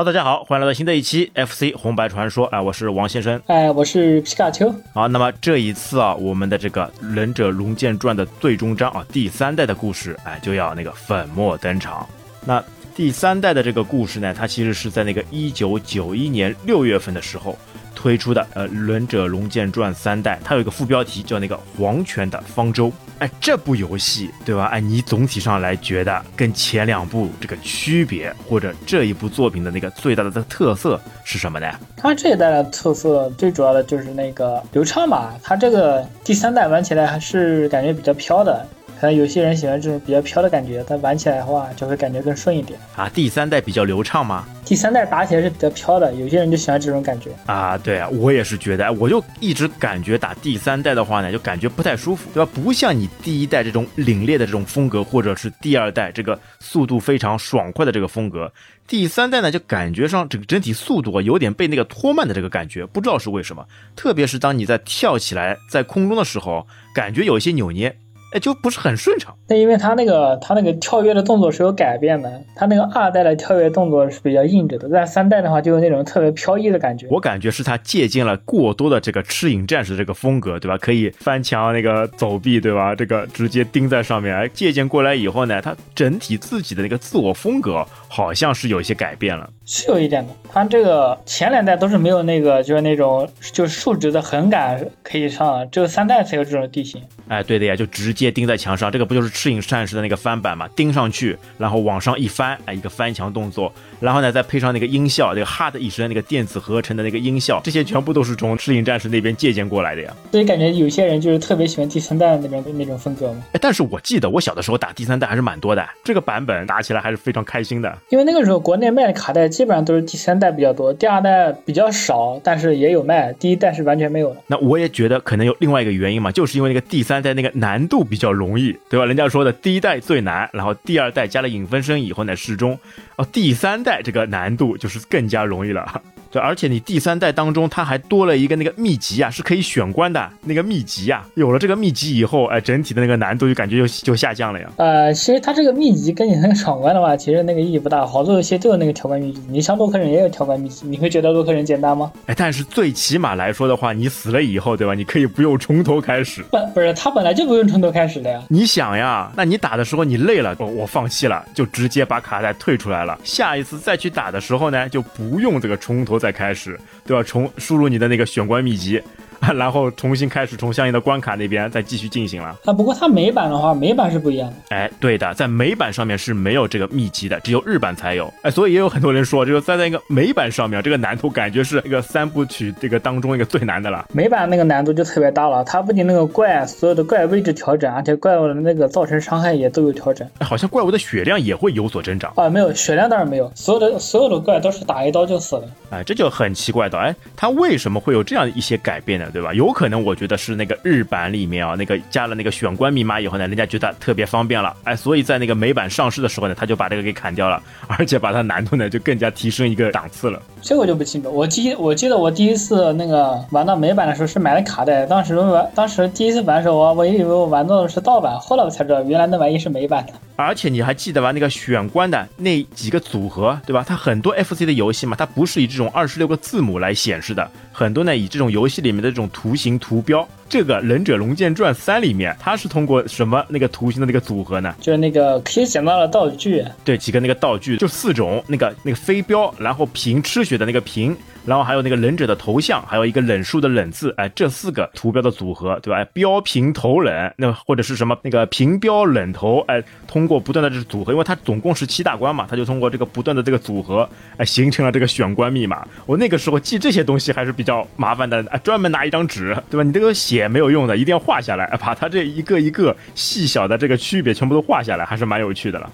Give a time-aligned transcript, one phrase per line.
[0.00, 2.46] Hello，大家好，欢迎来到新的一期 FC 红白传说。
[2.46, 3.38] 哎，我是王先生。
[3.48, 4.74] 哎，我是皮卡丘。
[4.94, 12.08] 好，那么这一次啊，我们的这个《忍者龙剑传》的最终章啊，第三代的故事，哎，就要那个粉墨登场。
[12.46, 12.64] 那
[13.00, 17.56] 第三代的这个故事呢，它其实是在那个一九九一年六月份的时候。
[17.94, 22.90] 推出的呃《忍者龙剑传》三代，它有一个副标题叫那个黄泉的方舟。
[23.18, 24.66] 哎，这部游戏对吧？
[24.66, 31.70] 哎，你总体上来觉得跟前两部这个区别，或者这一部作品的那个最大的这个特色是什么呢？
[31.96, 35.34] 它这一代的特色最主要的就是那个流畅嘛。
[35.42, 38.66] 它这个第三代玩起来还是感觉比较飘的。
[39.00, 43.08] 可能有些人喜欢这种比较飘的感觉，但玩起来的话就会感觉更顺一点啊。
[43.08, 44.46] 第三代比较流畅吗？
[44.62, 47.78] 第三代打起来是比较飘的，有些人就喜欢这种感觉啊。
[47.78, 52.50] 对啊，我也是觉得，我就一直感觉打第三代的话呢，就感觉不太舒服，对吧？
[52.54, 58.52] 不像你第一代这种凛冽的这种风格，或者是第二代这个速度非常爽快的这个风格，
[58.86, 63.66] 第三代呢就感觉上整个整体速度啊有点被那个拖慢的这个感觉，不知道是为什么。
[63.96, 67.96] 特别是当你在跳起来在空中的时候，感觉有一些扭捏。
[68.32, 69.34] 哎，就不是很顺畅。
[69.48, 77.06] 那因为他那个他那个跳跃的动作是有改变的，他那个二代的跳跃动作是比较硬着的，但三代的话就有那种特别飘逸的感觉。
[77.10, 80.78] 我感觉是他借鉴了过多的这个赤影战士这个风格，对吧？
[80.78, 82.94] 可以翻墙那个走壁，对吧？
[82.94, 84.34] 这个直接钉在上面。
[84.34, 89.50] 哎，借鉴过来以后呢，他整体自己的那个自我风格好像是有一些改变了。
[89.72, 97.00] 是有一点的，它这个前两代都是没有那个就是那种就是竖直的横杆可以上，只有三代才有这种地形。
[97.28, 100.66] 哎，对的呀，就直接钉在墙上，这个不就是赤影战士的那个翻版嘛？
[100.74, 110.12] 钉上去，然后往上一翻，哎，一个翻墙动作，然后呢，再配上那个音效，那个哈的一声，那个电子合成的那个音效，这些全部都是从赤影战士那边借鉴过来的呀。
[110.32, 113.44] 所以感觉有些人就是特别喜欢第三代那边那种风格嘛。
[113.52, 117.96] 哎，但是我记得我小的时候打第三代还是蛮多的，这个版本打起来还是非常开心的。
[118.08, 124.40] 因为那个时候国内卖的卡带基本上都是第三代比较多，第二代比较少，但是也有卖，第一代是完全没有的。
[124.48, 128.00] 那我也觉得可能有另外一个原因嘛，就是因为那个第三代那个难度。
[128.10, 129.06] 比较容易，对吧？
[129.06, 132.76] 人家说的第一代最难，然后第二代加了影分身以后呢适中，
[133.14, 136.02] 哦，第三代这个难度就是更加容易了。
[136.30, 141.26] 对，而且你第三代当中，它还多了一个那个秘籍啊，是可以选关的那个秘籍啊。
[141.34, 144.70] 有了这个秘籍以后，哎，整体的那个难度就感觉就就下降了呀。
[144.76, 148.06] 呃，其实它这个秘籍跟你那个闯关的话，其实那个意义不大。
[148.06, 152.10] 好多游戏都有那个调关秘籍，你像洛克人也有调关秘籍，你会觉得洛克人简单吗？
[152.26, 154.94] 哎，但是最起码来说的话，你死了以后，对吧？
[154.94, 156.42] 你可以不用从头开始。
[156.44, 158.42] 不，不是，他本来就不用从头开始的呀。
[158.48, 163.18] 你想呀，那你打的时候你累了，我我放弃了，就直接把卡带退出来了。
[163.24, 166.78] 下一次再去打的时候呢，就不用这个从头再开始。
[167.04, 169.02] 都要重输入你的那个选关秘籍。
[169.56, 172.56] 然后重新开始，从相应的关卡那边再继续进行了。
[172.64, 174.56] 啊，不过它美版的话，美版是不一样的。
[174.76, 178.32] 哎，对的，在美版上面是没有这个秘籍的，只有日版才有。
[178.42, 184.06] 哎，所以也有很多人说，就是在那个美版上面，这个难度感觉是一个三部曲这个当中一个最难的了。
[184.12, 190.28] 美版那个难度就特别大了，它不仅那个怪所有的怪位置调整，而且怪物的那个造成伤害也都有调整。
[190.38, 192.48] 哎好像怪物的血量也会有所增长啊？
[192.48, 195.62] 没有，血量当然没有，所有的所有的怪都是打一刀就死了。
[195.90, 196.98] 哎，这就很奇怪的。
[196.98, 199.29] 哎，它为什么会有这样一些改变呢？
[199.32, 199.52] 对吧？
[199.52, 200.14] 有可能我。
[200.20, 210.42] 觉得是那个日版里面啊，那个加了那个选关密码以后呢，人家觉得特别方便了，哎，所以在那个美版上市的时候呢，他就把这个给砍掉了，而且把它难度呢就更加提升一个档次了。
[210.62, 220.12] 这我就不清楚，我记我记得我第一次那个玩到美版的时候是买的卡带，当时玩当时第一次玩的时候，我我以为我玩到的是盗版，后来我才知道原来那玩意是美版的。
[220.36, 221.32] 而且你还记得吧？
[221.32, 223.84] 那个选关的那几个组合，对吧？
[223.86, 230.26] 它很多 FC 的游戏嘛，它不是以这种二十六个字母来显示的，很多呢以这种游戏里面的这种图形图标。
[230.50, 234.74] 这个《忍者龙剑传三》里面，它是通过什么那个图形的那个组合呢？
[234.80, 241.16] 就是那个可以捡到的道具，对，几个那个道具，就四种，那个那个飞镖，然后平吃血的那个平。
[241.46, 246.04] 然后还有那个忍者的头像，还有一个忍术的忍字，哎，这四个图标的组合，对吧？
[246.12, 254.06] 标平头忍，那或者是什么那个平标忍头，哎，通过不断的这组合，因为它总共是七大关嘛，它就通过这个不断的这个组合，
[254.36, 255.86] 哎，形成了这个选关密码。
[256.04, 259.82] 我那个时候记这些东西还是比较麻烦的，哎，专门拿一张纸，对吧？
[259.82, 265.90] 你这个写没有用的，一定要画下来，把它这一个一个细小的这个区别全部都画下来，还是蛮有趣的了。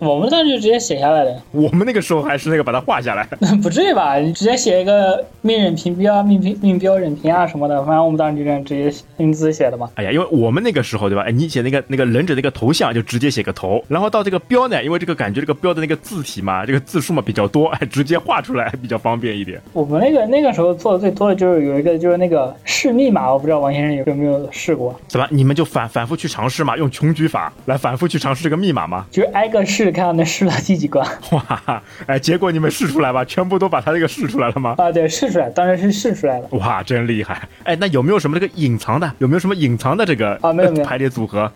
[0.00, 1.42] 我们当时就直接写下来的。
[1.50, 3.24] 我们那个时候还是那个把它画下来，
[3.62, 4.16] 不至于吧？
[4.16, 4.81] 你直接写。
[4.82, 9.88] 一个命忍评标、命平命标忍评啊什么的，反正我们当时就这样直接用字写的嘛。
[9.94, 11.22] 哎呀，因为我们那个时候对吧？
[11.22, 19.60] 哎，你写那个那个忍者那个头像就直接写个头，然后到这个标呢，因为这个感觉这个标的那个字体嘛，这个字数嘛比较多，哎，直接画出来比较方便一点。
[19.72, 24.98] 我们那个那个时候做的最多的就是有一个就是那个试密码，我不知道王先生有有没有试过？
[25.08, 26.76] 怎么你们就反反复去尝试嘛？
[26.76, 29.06] 用穷举法来反复去尝试这个密码吗？
[29.10, 31.06] 就是挨个试，看看能试到第几关。
[31.30, 34.71] 哇，哎，结果你们试出来吧，全部都把它这个试出来了吗？
[34.78, 36.48] 啊，对，试出来，当然是试出来了。
[36.52, 37.48] 哇，真厉害！
[37.64, 39.12] 哎，那有没有什么这个隐藏的？
[39.18, 40.52] 有没有什么隐藏的这个啊？
[40.52, 41.50] 没有没有 排列组合？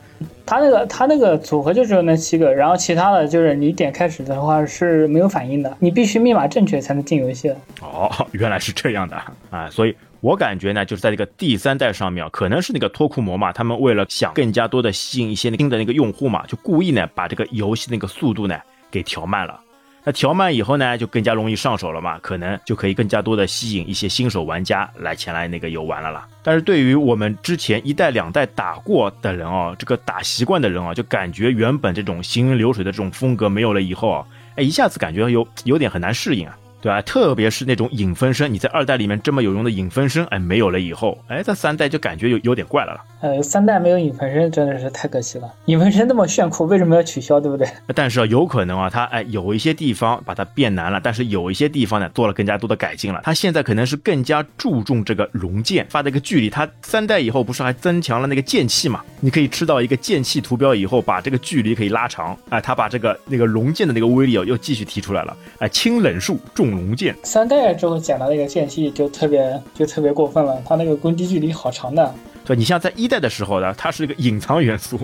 [0.44, 7.52] 它那个它那个组合就只有那七个，然后其他的就是你点开始的话是没有反应的，你必须密码正确才能进游戏。
[7.80, 9.16] 哦， 原来是这样的
[9.50, 9.68] 啊！
[9.70, 18.56] 所以我感觉呢，就是在这个第三代上面，可能是那个脱库魔嘛，他们为了想更加多的吸引一些新的那个用户嘛，就故意呢把这个游戏那个速度呢
[18.90, 19.60] 给调慢了。
[20.08, 26.28] 那调慢以后呢，就更加容易上手了嘛，可能就可以更加多的吸引一些新手玩家来前来那个游玩了啦。
[26.44, 34.24] 但是对于我们之前一代两代打过的人哦，这个打习惯的人啊，就感觉原本这种行云流水的这种风格没有了以后啊，
[34.54, 36.56] 哎，一下子感觉有有点很难适应啊。
[36.86, 37.02] 对吧？
[37.02, 43.00] 特别是那种影分身，你在二代里面这么有用的影分身，哎，没有了以后，哎，在三代就感觉有有点怪了了。
[43.22, 45.52] 呃，三代没有影分身真的是太可惜了。
[45.64, 47.40] 影分身那么炫酷， 为什么要取消？
[47.40, 47.66] 对不对？
[47.92, 53.20] 但是啊有可能啊，它哎有一些地方把它变难了，但是有一些地方呢做了更加多的改进了。
[53.24, 56.48] 它现在可能是更加注重这个龙剑发的一个距离。
[56.48, 59.02] 它三代以后不是还增强了那个剑气嘛？
[59.18, 62.38] 你可以吃到一个剑气图标以后，把这个距离可以拉长。
[62.50, 65.36] 哎，它把这个那个龙剑的那个威力哦又继续提出来了。
[65.58, 67.16] 哎，轻冷术重龙剑。
[67.22, 67.74] 三代。
[67.74, 72.14] 之后捡到那个剑气就特别就特别过分了，它那个攻击距离好长的。
[72.44, 74.98] 对，你像在一代的时候呢，它是一个隐藏元素。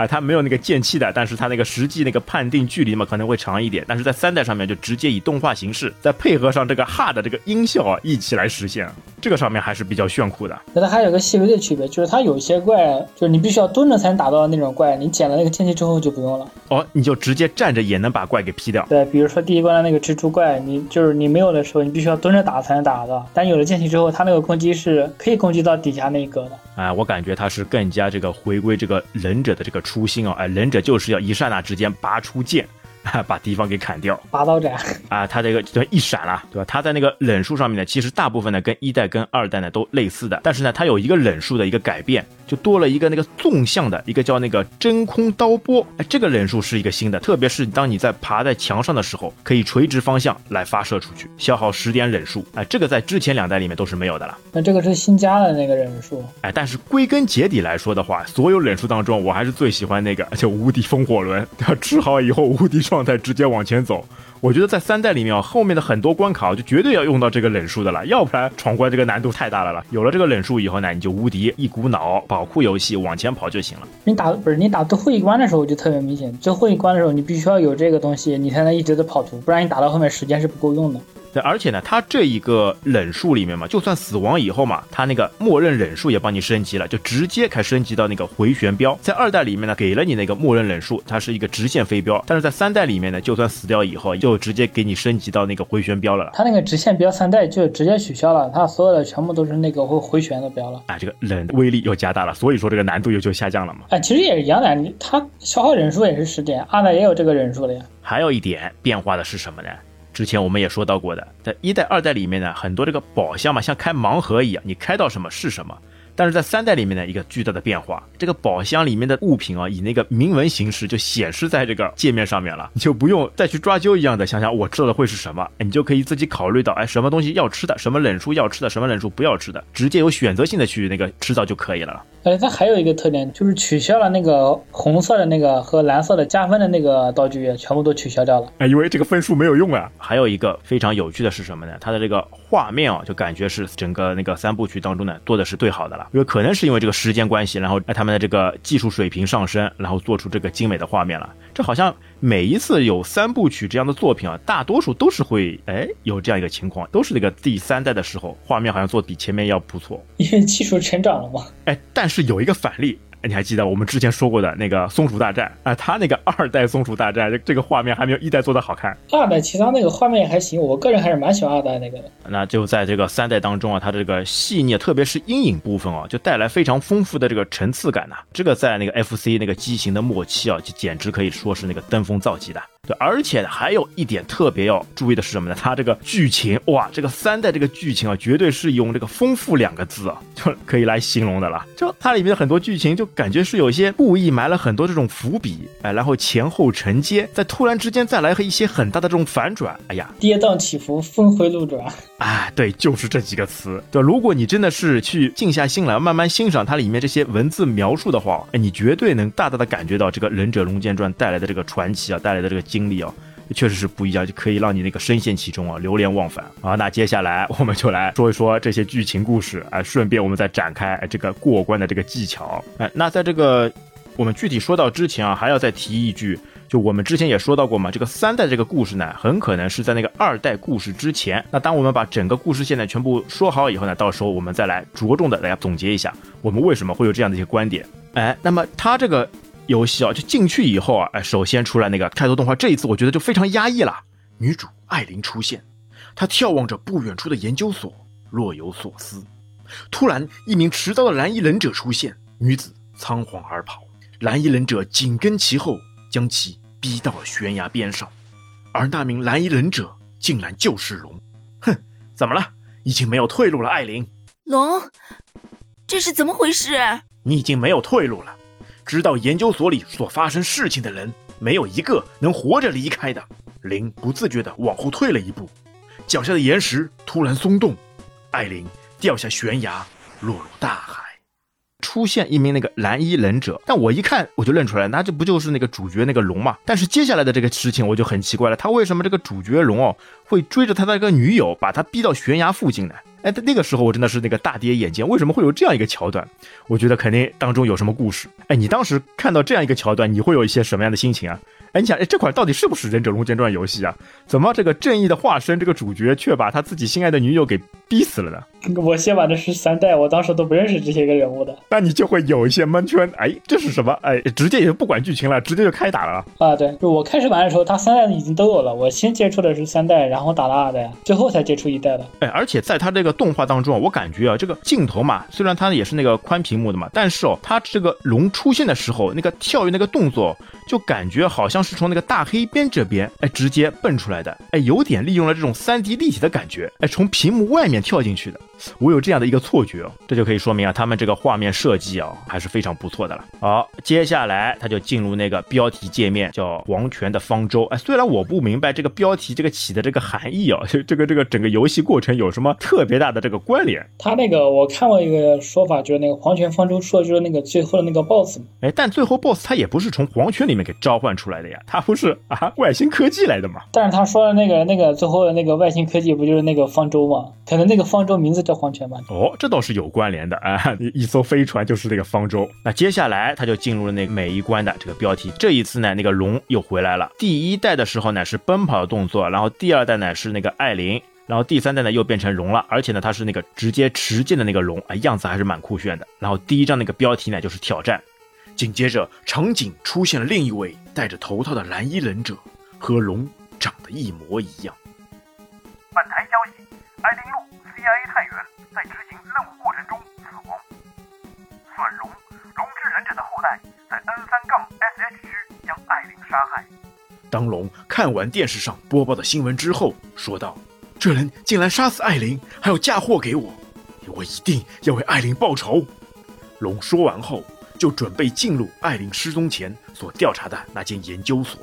[0.00, 3.84] 啊，它没有那个剑气的，但是它那个实际那个判定距离嘛，可能会长一点。
[3.86, 8.88] 但是在三代上面就直接以动画形式，再配合上这个哈的这个音效啊，一起来实现，
[9.20, 10.58] 这个上面还是比较炫酷的。
[10.72, 16.50] 那它还有个细微的区别，就是它有些怪，就是你必须要蹲着才能打到那种怪，你捡了那个剑气之后就不用了。
[16.68, 18.86] 哦，你就直接站着也能把怪给劈掉。
[18.88, 23.28] 对，比如说第一关的那个蜘蛛怪，你就是你没有的时候，你必须要蹲着打才能打到。
[23.34, 26.52] 但有了剑气之后，它那个攻击是可以攻击到底下那一格的。
[26.76, 30.70] 啊，我感觉它是更加这个回归这个忍者的这个初心哦，哎，忍。
[30.70, 32.68] 者就是要一刹那之间拔出剑，
[33.26, 34.20] 把敌方给砍掉。
[34.30, 34.74] 拔刀斩
[35.08, 36.64] 啊，他这个就一闪了，对吧？
[36.66, 42.24] 他在那个忍术上面呢，其实大部分呢跟一代跟二代呢都类似的，但是呢，它有一个忍术的一个改变。
[42.50, 54.36] 就多了一个那个纵向的一个叫那个真空刀波，哎，这个忍术是一个新的，特别是当你在爬在墙上的时候，可以垂直方向来发射出去，消耗十点忍术，哎，这个在之前两代里面都是没有的了。
[54.50, 61.46] 那这个是新加的那个忍术，哎，但是归根结底来说的话，所有忍术当中，我还是最喜欢那个就无敌风火轮，
[61.80, 64.04] 吃好以后无敌状态直接往前走。
[64.40, 69.84] 我觉得在三代里面啊，后面的很多关卡就绝对要用到这个忍术的了，要不然闯关这个难度太大了了。
[69.90, 73.86] 有了这个忍术以后呢，你就无敌，一股脑保护游戏往前跑就行了。
[74.04, 81.00] 你打不是你打最后一关的时候就特别明显，最后一关的时候你必须要有这个东西，你才能一直的跑图，不然你打到后面时间是不够用的。
[81.32, 88.98] 对，而且呢，它这一个忍术里面嘛，就算死亡以后嘛，它那个默认忍术也帮你升级了，就直接开升级到那个回旋镖。
[89.00, 96.30] 在二代里面呢，给了你那个默认忍术，它是一个直线飞镖，但是在三代里面呢，就算死掉以后，就直接给你升级到那个回旋镖了。
[96.34, 100.82] 它那个直线镖三代就直接取消了，它所有的全部都是那个会回旋的镖了。
[100.86, 103.80] 啊，这个忍威力又加大了，所以说这个难度又就下降了嘛。
[103.90, 107.82] 哎，其实也是一样的，你它消耗忍术也是十点，二代也有这个忍术的呀。
[108.02, 109.68] 还有一点变化的是什么呢？
[110.20, 115.74] 之前我们也说到过的，在一代、二代里面呢，很多这个宝箱嘛，像开盲盒一样，你开到什么是什么。
[116.14, 132.02] 但是在三代里面呢，一个巨大的变化，这个宝箱里面的物品啊，以那个铭文形式就显示在这个界面上面了，你就不用再去抓阄一样的想想我知道的会是什么，你就可以自己考虑到，哎，什么东西要吃的，什么忍术要吃的，什么忍术不要吃的，直接有选择性的去那个吃到就可以了。
[132.24, 138.52] 哎，它还有一个特点，就是取消了那个红色的那个和蓝色的加分的那个道具，全部都取消掉了。
[138.58, 139.90] 哎，因为这个分数没有用啊。
[139.96, 141.72] 还有一个非常有趣的是什么呢？
[141.80, 146.08] 它的这个画面啊，就感觉是整个那个三部曲当中呢做的是最好的了。
[146.12, 151.32] 因为可能是因为这个时间关系，然后哎他们的这个技术水平上升，然后做出这个精美的画面了。
[151.54, 161.46] 这好像每一次有三部曲这样的作品啊，大多数都是会哎有这样一个情况，都是那个第三代的时候，画面好像做比前面要不错，因为技术成长了嘛。
[161.66, 162.98] 哎，但是有一个反例。
[163.22, 165.74] 你还记得我们之前说过的那个松鼠大战啊？
[165.74, 168.96] 它那个二代松鼠大战，这这个画面还没有一代做的好看。
[169.12, 172.04] 二代其他那个画面也还行，我个人还是蛮喜欢二代那个的。
[172.28, 178.16] 那就在这个三代当中啊，它这个细腻，特别是阴影部分啊，就带来非常丰富的这个层次感呐。
[178.32, 182.62] 这个在那个 FC 那个机型的末期啊，就简直可以说是那个登峰造极的。
[182.88, 185.56] 对，而且还有一点特别要注意的是什么呢？
[185.58, 191.64] 它这个剧情哇，这个三代这个剧情啊，绝对是用这个丰富两个字啊 就可以来形容的了。
[191.76, 201.84] 就它里面的很多剧情，就感觉是有一些故意埋了很多这种伏笔，哎，然后前后承接，在突然之间再来和一些很大的这种反转，哎呀，跌宕起伏，峰回路转。
[202.18, 203.82] 哎，对，就是这几个词。
[203.90, 213.12] 对，如果你真的是去静下心来，慢慢欣赏它里面这些文字描述的话，哎，你绝对能大大的感觉到这个《忍者龙剑传》带来的这个传奇啊，带来的这个经历啊，
[213.54, 216.76] 确实是不一样，就可以让你那个深陷其中啊，流连忘返啊。
[216.76, 222.64] 那接下来 我们就来说一说这些剧情故事，哎，顺便我们再展开这个过关的这个技巧。
[222.78, 223.70] 哎，那在这个
[224.16, 226.38] 我们具体说到之前啊，还要再提一句。
[226.70, 231.44] 就我们之前也说到过嘛，这个三代这个故事呢，很可能是在那个二代故事之前。
[231.50, 237.84] 那当我们把整个故事线呢全部说好以后呢，到时候我们再来着重的来总结一下，我们为什么会有这样的一些观点。
[238.14, 239.28] 哎，那么它这个
[239.70, 243.96] 游戏啊，就进去以后啊，哎，首先出来那个开头动画，这一次我觉得就非常压抑了。
[244.36, 245.64] 女主艾琳出现，
[246.16, 247.94] 她眺望着不远处的研究所，
[248.30, 249.24] 若有所思。
[249.88, 253.84] 突然，一名持刀的蓝衣忍者出现，女子仓皇而跑，
[254.18, 255.78] 蓝衣忍者紧跟其后，
[256.10, 256.58] 将其。
[256.80, 258.08] 逼到了悬崖边上，
[258.72, 261.20] 而那名蓝衣忍者竟然就是龙。
[261.60, 261.76] 哼，
[262.14, 262.54] 怎么了？
[262.84, 264.08] 已经没有退路了，艾琳。
[264.44, 264.80] 龙，
[265.86, 266.72] 这是怎么回事？
[267.22, 268.34] 你已经没有退路了。
[268.84, 273.22] 知道研究所里所发生事情的人，没有一个能活着离开的。
[273.62, 275.48] 林不自觉地往后退了一步，
[276.06, 277.76] 脚下的岩石突然松动，
[278.30, 278.66] 艾琳
[278.98, 279.84] 掉下悬崖，
[280.20, 281.02] 落入大海。
[281.82, 286.56] 出现一名那个蓝衣忍者，但我一看我就认出来，那这不就是那个主角那个龙嘛？
[286.64, 292.94] 但是接下来的这个事情我就很奇怪了，他为什么这个主角龙哦会追着他的一个女友，把他逼到悬崖附近呢？
[293.22, 296.26] 哎，那个时候我真的是那个大跌眼镜，为什么会有这样一个桥段？
[296.68, 298.28] 我觉得肯定当中有什么故事。
[298.48, 301.38] 哎，你当时看到这样一个桥段，你会有一些什么样的心情啊？
[301.72, 303.94] 哎，你想，哎，这款到底是不是《忍者龙剑传》游戏啊？
[304.26, 308.38] 怎么这个正义的化身这个主角却把他自己心爱的女友给逼死了呢？
[308.76, 311.56] 我先玩的是三代，我当时都不认识这些个人物的。
[311.70, 313.10] 那你就会有一些蒙圈。
[313.16, 313.92] 哎，这是什么？
[314.02, 316.24] 哎，直接也就不管剧情了，直接就开打了。
[316.38, 318.72] 啊，对，就我开始玩的时候，他三代已经都有了。
[318.72, 322.06] 我先接触的是三代，然后打了二代，最后才接触一代的。
[322.20, 330.36] 哎，而且在他这个动画当中，我感觉啊，这个镜头嘛，虽然它也是那个宽屏幕的嘛，但是哦，它这个龙出现的时候，那个跳跃那个动作，
[330.68, 332.46] 就感觉好像是从那个大黑。
[332.52, 338.40] 边这边哎，直接蹦出来的哎，有点利用了这种三 D 立体的感觉哎，从屏幕外面跳进去的，
[338.78, 343.24] 我有这样的一个错觉哦，这就可以说明啊，他们这个画面设计啊还是非常不错的了。
[343.40, 353.84] 好，接下来他就进入那个标题界面，叫《黄泉的方舟》哎，虽然我不明白这个标题这个起的这个含义啊， 这个这个整个游戏过程有什么特别大的这个关联？
[353.98, 362.16] 他那个我看过一个说法，就是那个黄泉方舟说的就是那个最后的那个 BOSS 嘛哎，但最后 BOSS 他也不是从黄泉里面给召唤出来的呀，他不是。
[362.28, 363.62] 啊，外星科技来的嘛？
[363.72, 367.32] 但是他说的那个那个最后的那个外星科技不就是那个方舟吗？
[367.46, 368.98] 可能那个方舟名字叫黄泉吧？
[369.08, 370.76] 哦，这倒是有关联的 啊！
[370.92, 372.50] 一艘飞船就是那个方舟。
[372.64, 375.32] 那接下来他就进入了那个每一关的这个标题。
[375.38, 377.08] 这一次呢，那个龙又回来了。
[377.16, 386.04] 第一代的时候呢是奔跑的动作，然后第二代呢是那个艾琳，然后第三代呢又变成龙了，而且呢它是那个直接持剑的那个龙啊，样子还是蛮酷炫的。
[386.18, 388.02] 然后第一张那个标题呢就是挑战。
[388.56, 392.36] 紧接着，场景出现了另一位戴着头套的蓝衣忍者，
[392.78, 393.26] 和龙
[393.60, 394.74] 长得一模一样。
[395.92, 396.59] 本台消息：
[403.42, 405.28] 代，在 N 三杠 SH 区
[405.66, 406.64] 将艾琳杀害。
[407.28, 410.56] 当龙看完电视上播报的新闻之后，说道
[410.98, 413.52] ：“这人竟然杀死艾琳，还要嫁祸给我，
[414.06, 415.84] 我一定要为艾琳报仇。”
[416.60, 417.44] 龙说完后。
[417.78, 421.58] 就准备进入艾琳失踪前所调查的那间研究所，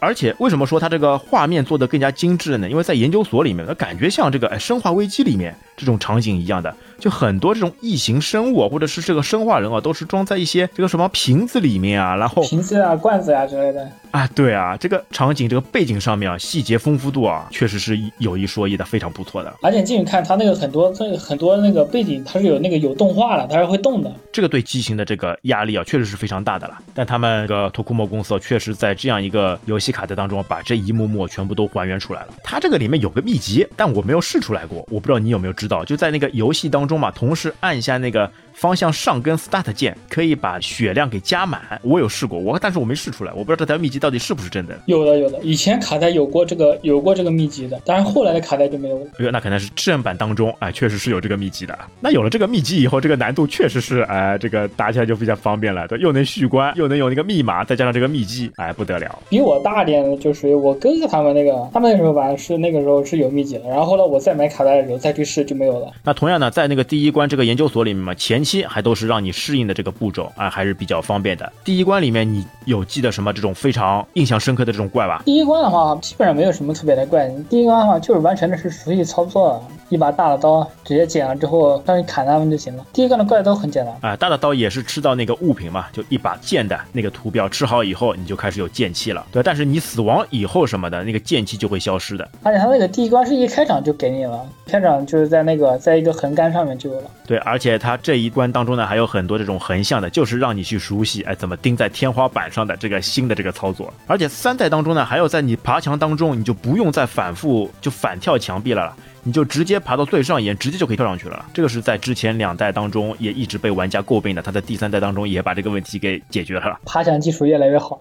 [0.00, 2.68] 而且为什么说他这个画面做得更加精致呢？
[2.68, 6.72] 因为在研究所里面，感觉像这个《生化危机》里面这种场景一样的。
[6.98, 19.52] 就很多这种异形生物，或者是这个生化人啊，都是装在一些这个什么瓶子里面啊，然后瓶子啊、罐子啊之类的啊，对啊，这个场景、这个背景上面啊，细节丰富度啊，确实是有一说一的，非常不错的。
[19.62, 24.14] 而且进去看，它那个很多这很多那个背景，它是有那个有动画了，它是会动的。
[24.30, 26.78] 这个对机型的这个压力啊，确实是非常大的了。
[26.94, 32.28] 但他们这个托库莫公司确实在这样一个游戏卡带当中，把这一幕幕全部都还原出来了。
[32.44, 37.82] 它这个里面有个秘籍，但我没有试出来过，我不知道你有没有知道，就在那个游戏当中嘛，同时按。
[37.82, 41.60] 一下那个方向上跟 Start 键可以把血量给加满。
[41.82, 44.78] 我有试过，我但是我没试出来，我不知道这条秘籍到底是不是真的。
[44.86, 49.06] 有的有的，以前卡带有过这个有过这个秘籍的，但是后来的卡带就没有了。
[49.18, 51.78] 哎呦，那可能是正版当中，哎，确实是有这个秘籍的。
[52.00, 59.18] 那有了这个秘籍以后，这个难度确实是，哎，这个打起来就比较方便了，对，又能续关，又能有那个密码，再加上这个秘籍，哎，不得了。
[59.28, 65.92] 比我大点的就属于我哥哥他们那个，他们那时候玩是那个时候是有秘籍的，然后后来我再买卡带的时候再去试就没有了。
[66.04, 71.52] 那同样呢，在那个第一关这个研究所里面嘛，前期还都是让你适应的这个步骤，啊，还是比较方便的。
[71.64, 75.22] 第一关里面你有记得什么这种非常印象深刻的这种怪吧？
[75.24, 82.86] 第一关的话，基本上没有什么特别的怪，第一关的话就是完全的是熟悉操作，一把大的刀直接剪了之后让你砍他们就行了。
[82.92, 83.94] 第一关的怪都很简单。
[84.00, 89.42] 啊，大的刀也是吃到那个物品嘛，就一把剑的那个图标吃好以后，你就开始有剑气了，对。
[89.42, 92.28] 但是你死亡以后什么的，那个剑气就会消失的。
[92.42, 97.10] 而且他那个第一关是一开场就给你了，开场就是在那个在一个横杆上面就有了。
[97.26, 103.92] 对，而且它这一关当中呢，还有很多这种横向的，就是让你去熟悉，哎，怎么钉在天花板上的这个新的这个操作。
[104.06, 111.44] 而且三代当中呢，还有在你爬墙当中，你就不用再反复就反跳墙壁了，你就直接爬到最上沿，直接就可以跳上去了。
[111.52, 116.80] 这个是在之前两代当中也一直被玩家诟病的，它在第三代当中也把这个问题给解决了。
[116.86, 118.00] 爬墙技术越来越好，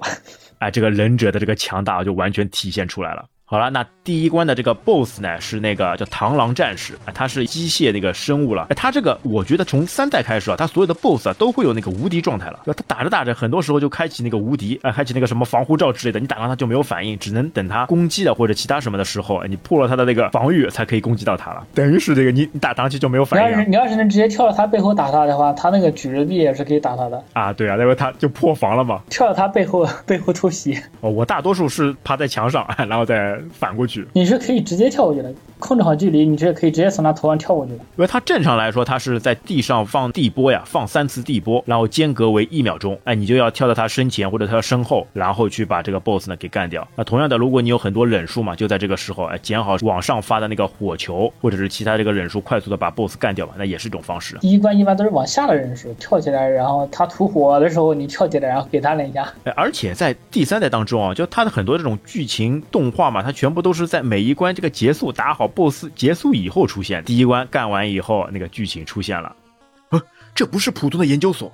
[0.59, 3.25] 哎，这个忍者的这个强大就完全体现出来了。
[3.43, 8.65] 好了，那第一关的这个 BOSS 呢是那个叫螳螂战士啊，他是机械那个生物了。
[8.69, 12.61] 哎，他这个我觉得从三代开始啊，他所有的 BOSS 啊都会有那个无敌状态了。
[12.65, 21.67] 他打着打着，很多时候就开启那个无敌，哎，开启那个什么防护罩之类的，你打到他就没有反应，只能等他攻击的或者其他什么的时候，哎，你破了他的那个防御才可以攻击到他了。
[21.75, 27.53] 等于是这个你你打上去就没有反应你要是你要是能直接跳到他背后打他的话，他那个举着臂也是可以打他的，啊。
[27.53, 28.99] 对啊，因为他就破防了嘛。
[29.11, 33.90] 跳到他背后 背后偷袭，哦，我大多数是趴在墙上，哎 然后再反过去。
[34.13, 37.77] 你是可以直接跳过去的，控制好距离，你是可以直接从他头上跳过去的。
[37.77, 42.97] 因为它正常来说，它是在地上放地波呀，放三次地波，然后间隔为一秒钟。
[43.03, 46.87] 哎，你就要跳到他身前或者他的身后，然后去把这个 BOSS 呢给干掉。
[46.95, 54.37] 那同样的，如果你有很多忍术嘛，就在这个时候，哎，捡好往上发的那个火球，或者是其他这个忍术，快速的把 BOSS 干掉嘛，那也是一种方式。
[54.41, 59.31] 第一关一般都是往下的忍术跳起来，然后他吐火的时候你跳起来，然后给他两下。
[59.43, 67.03] 哎，而且在第三代当中啊，就它的很多这种剧情动画嘛，它全部都是在每一关这个结束打好 BOSS 结束以后出现。
[67.03, 69.35] 第一关干完以后，那个剧情出现了。
[69.89, 70.01] 呃，
[70.33, 71.51] 这不是普通的研究所，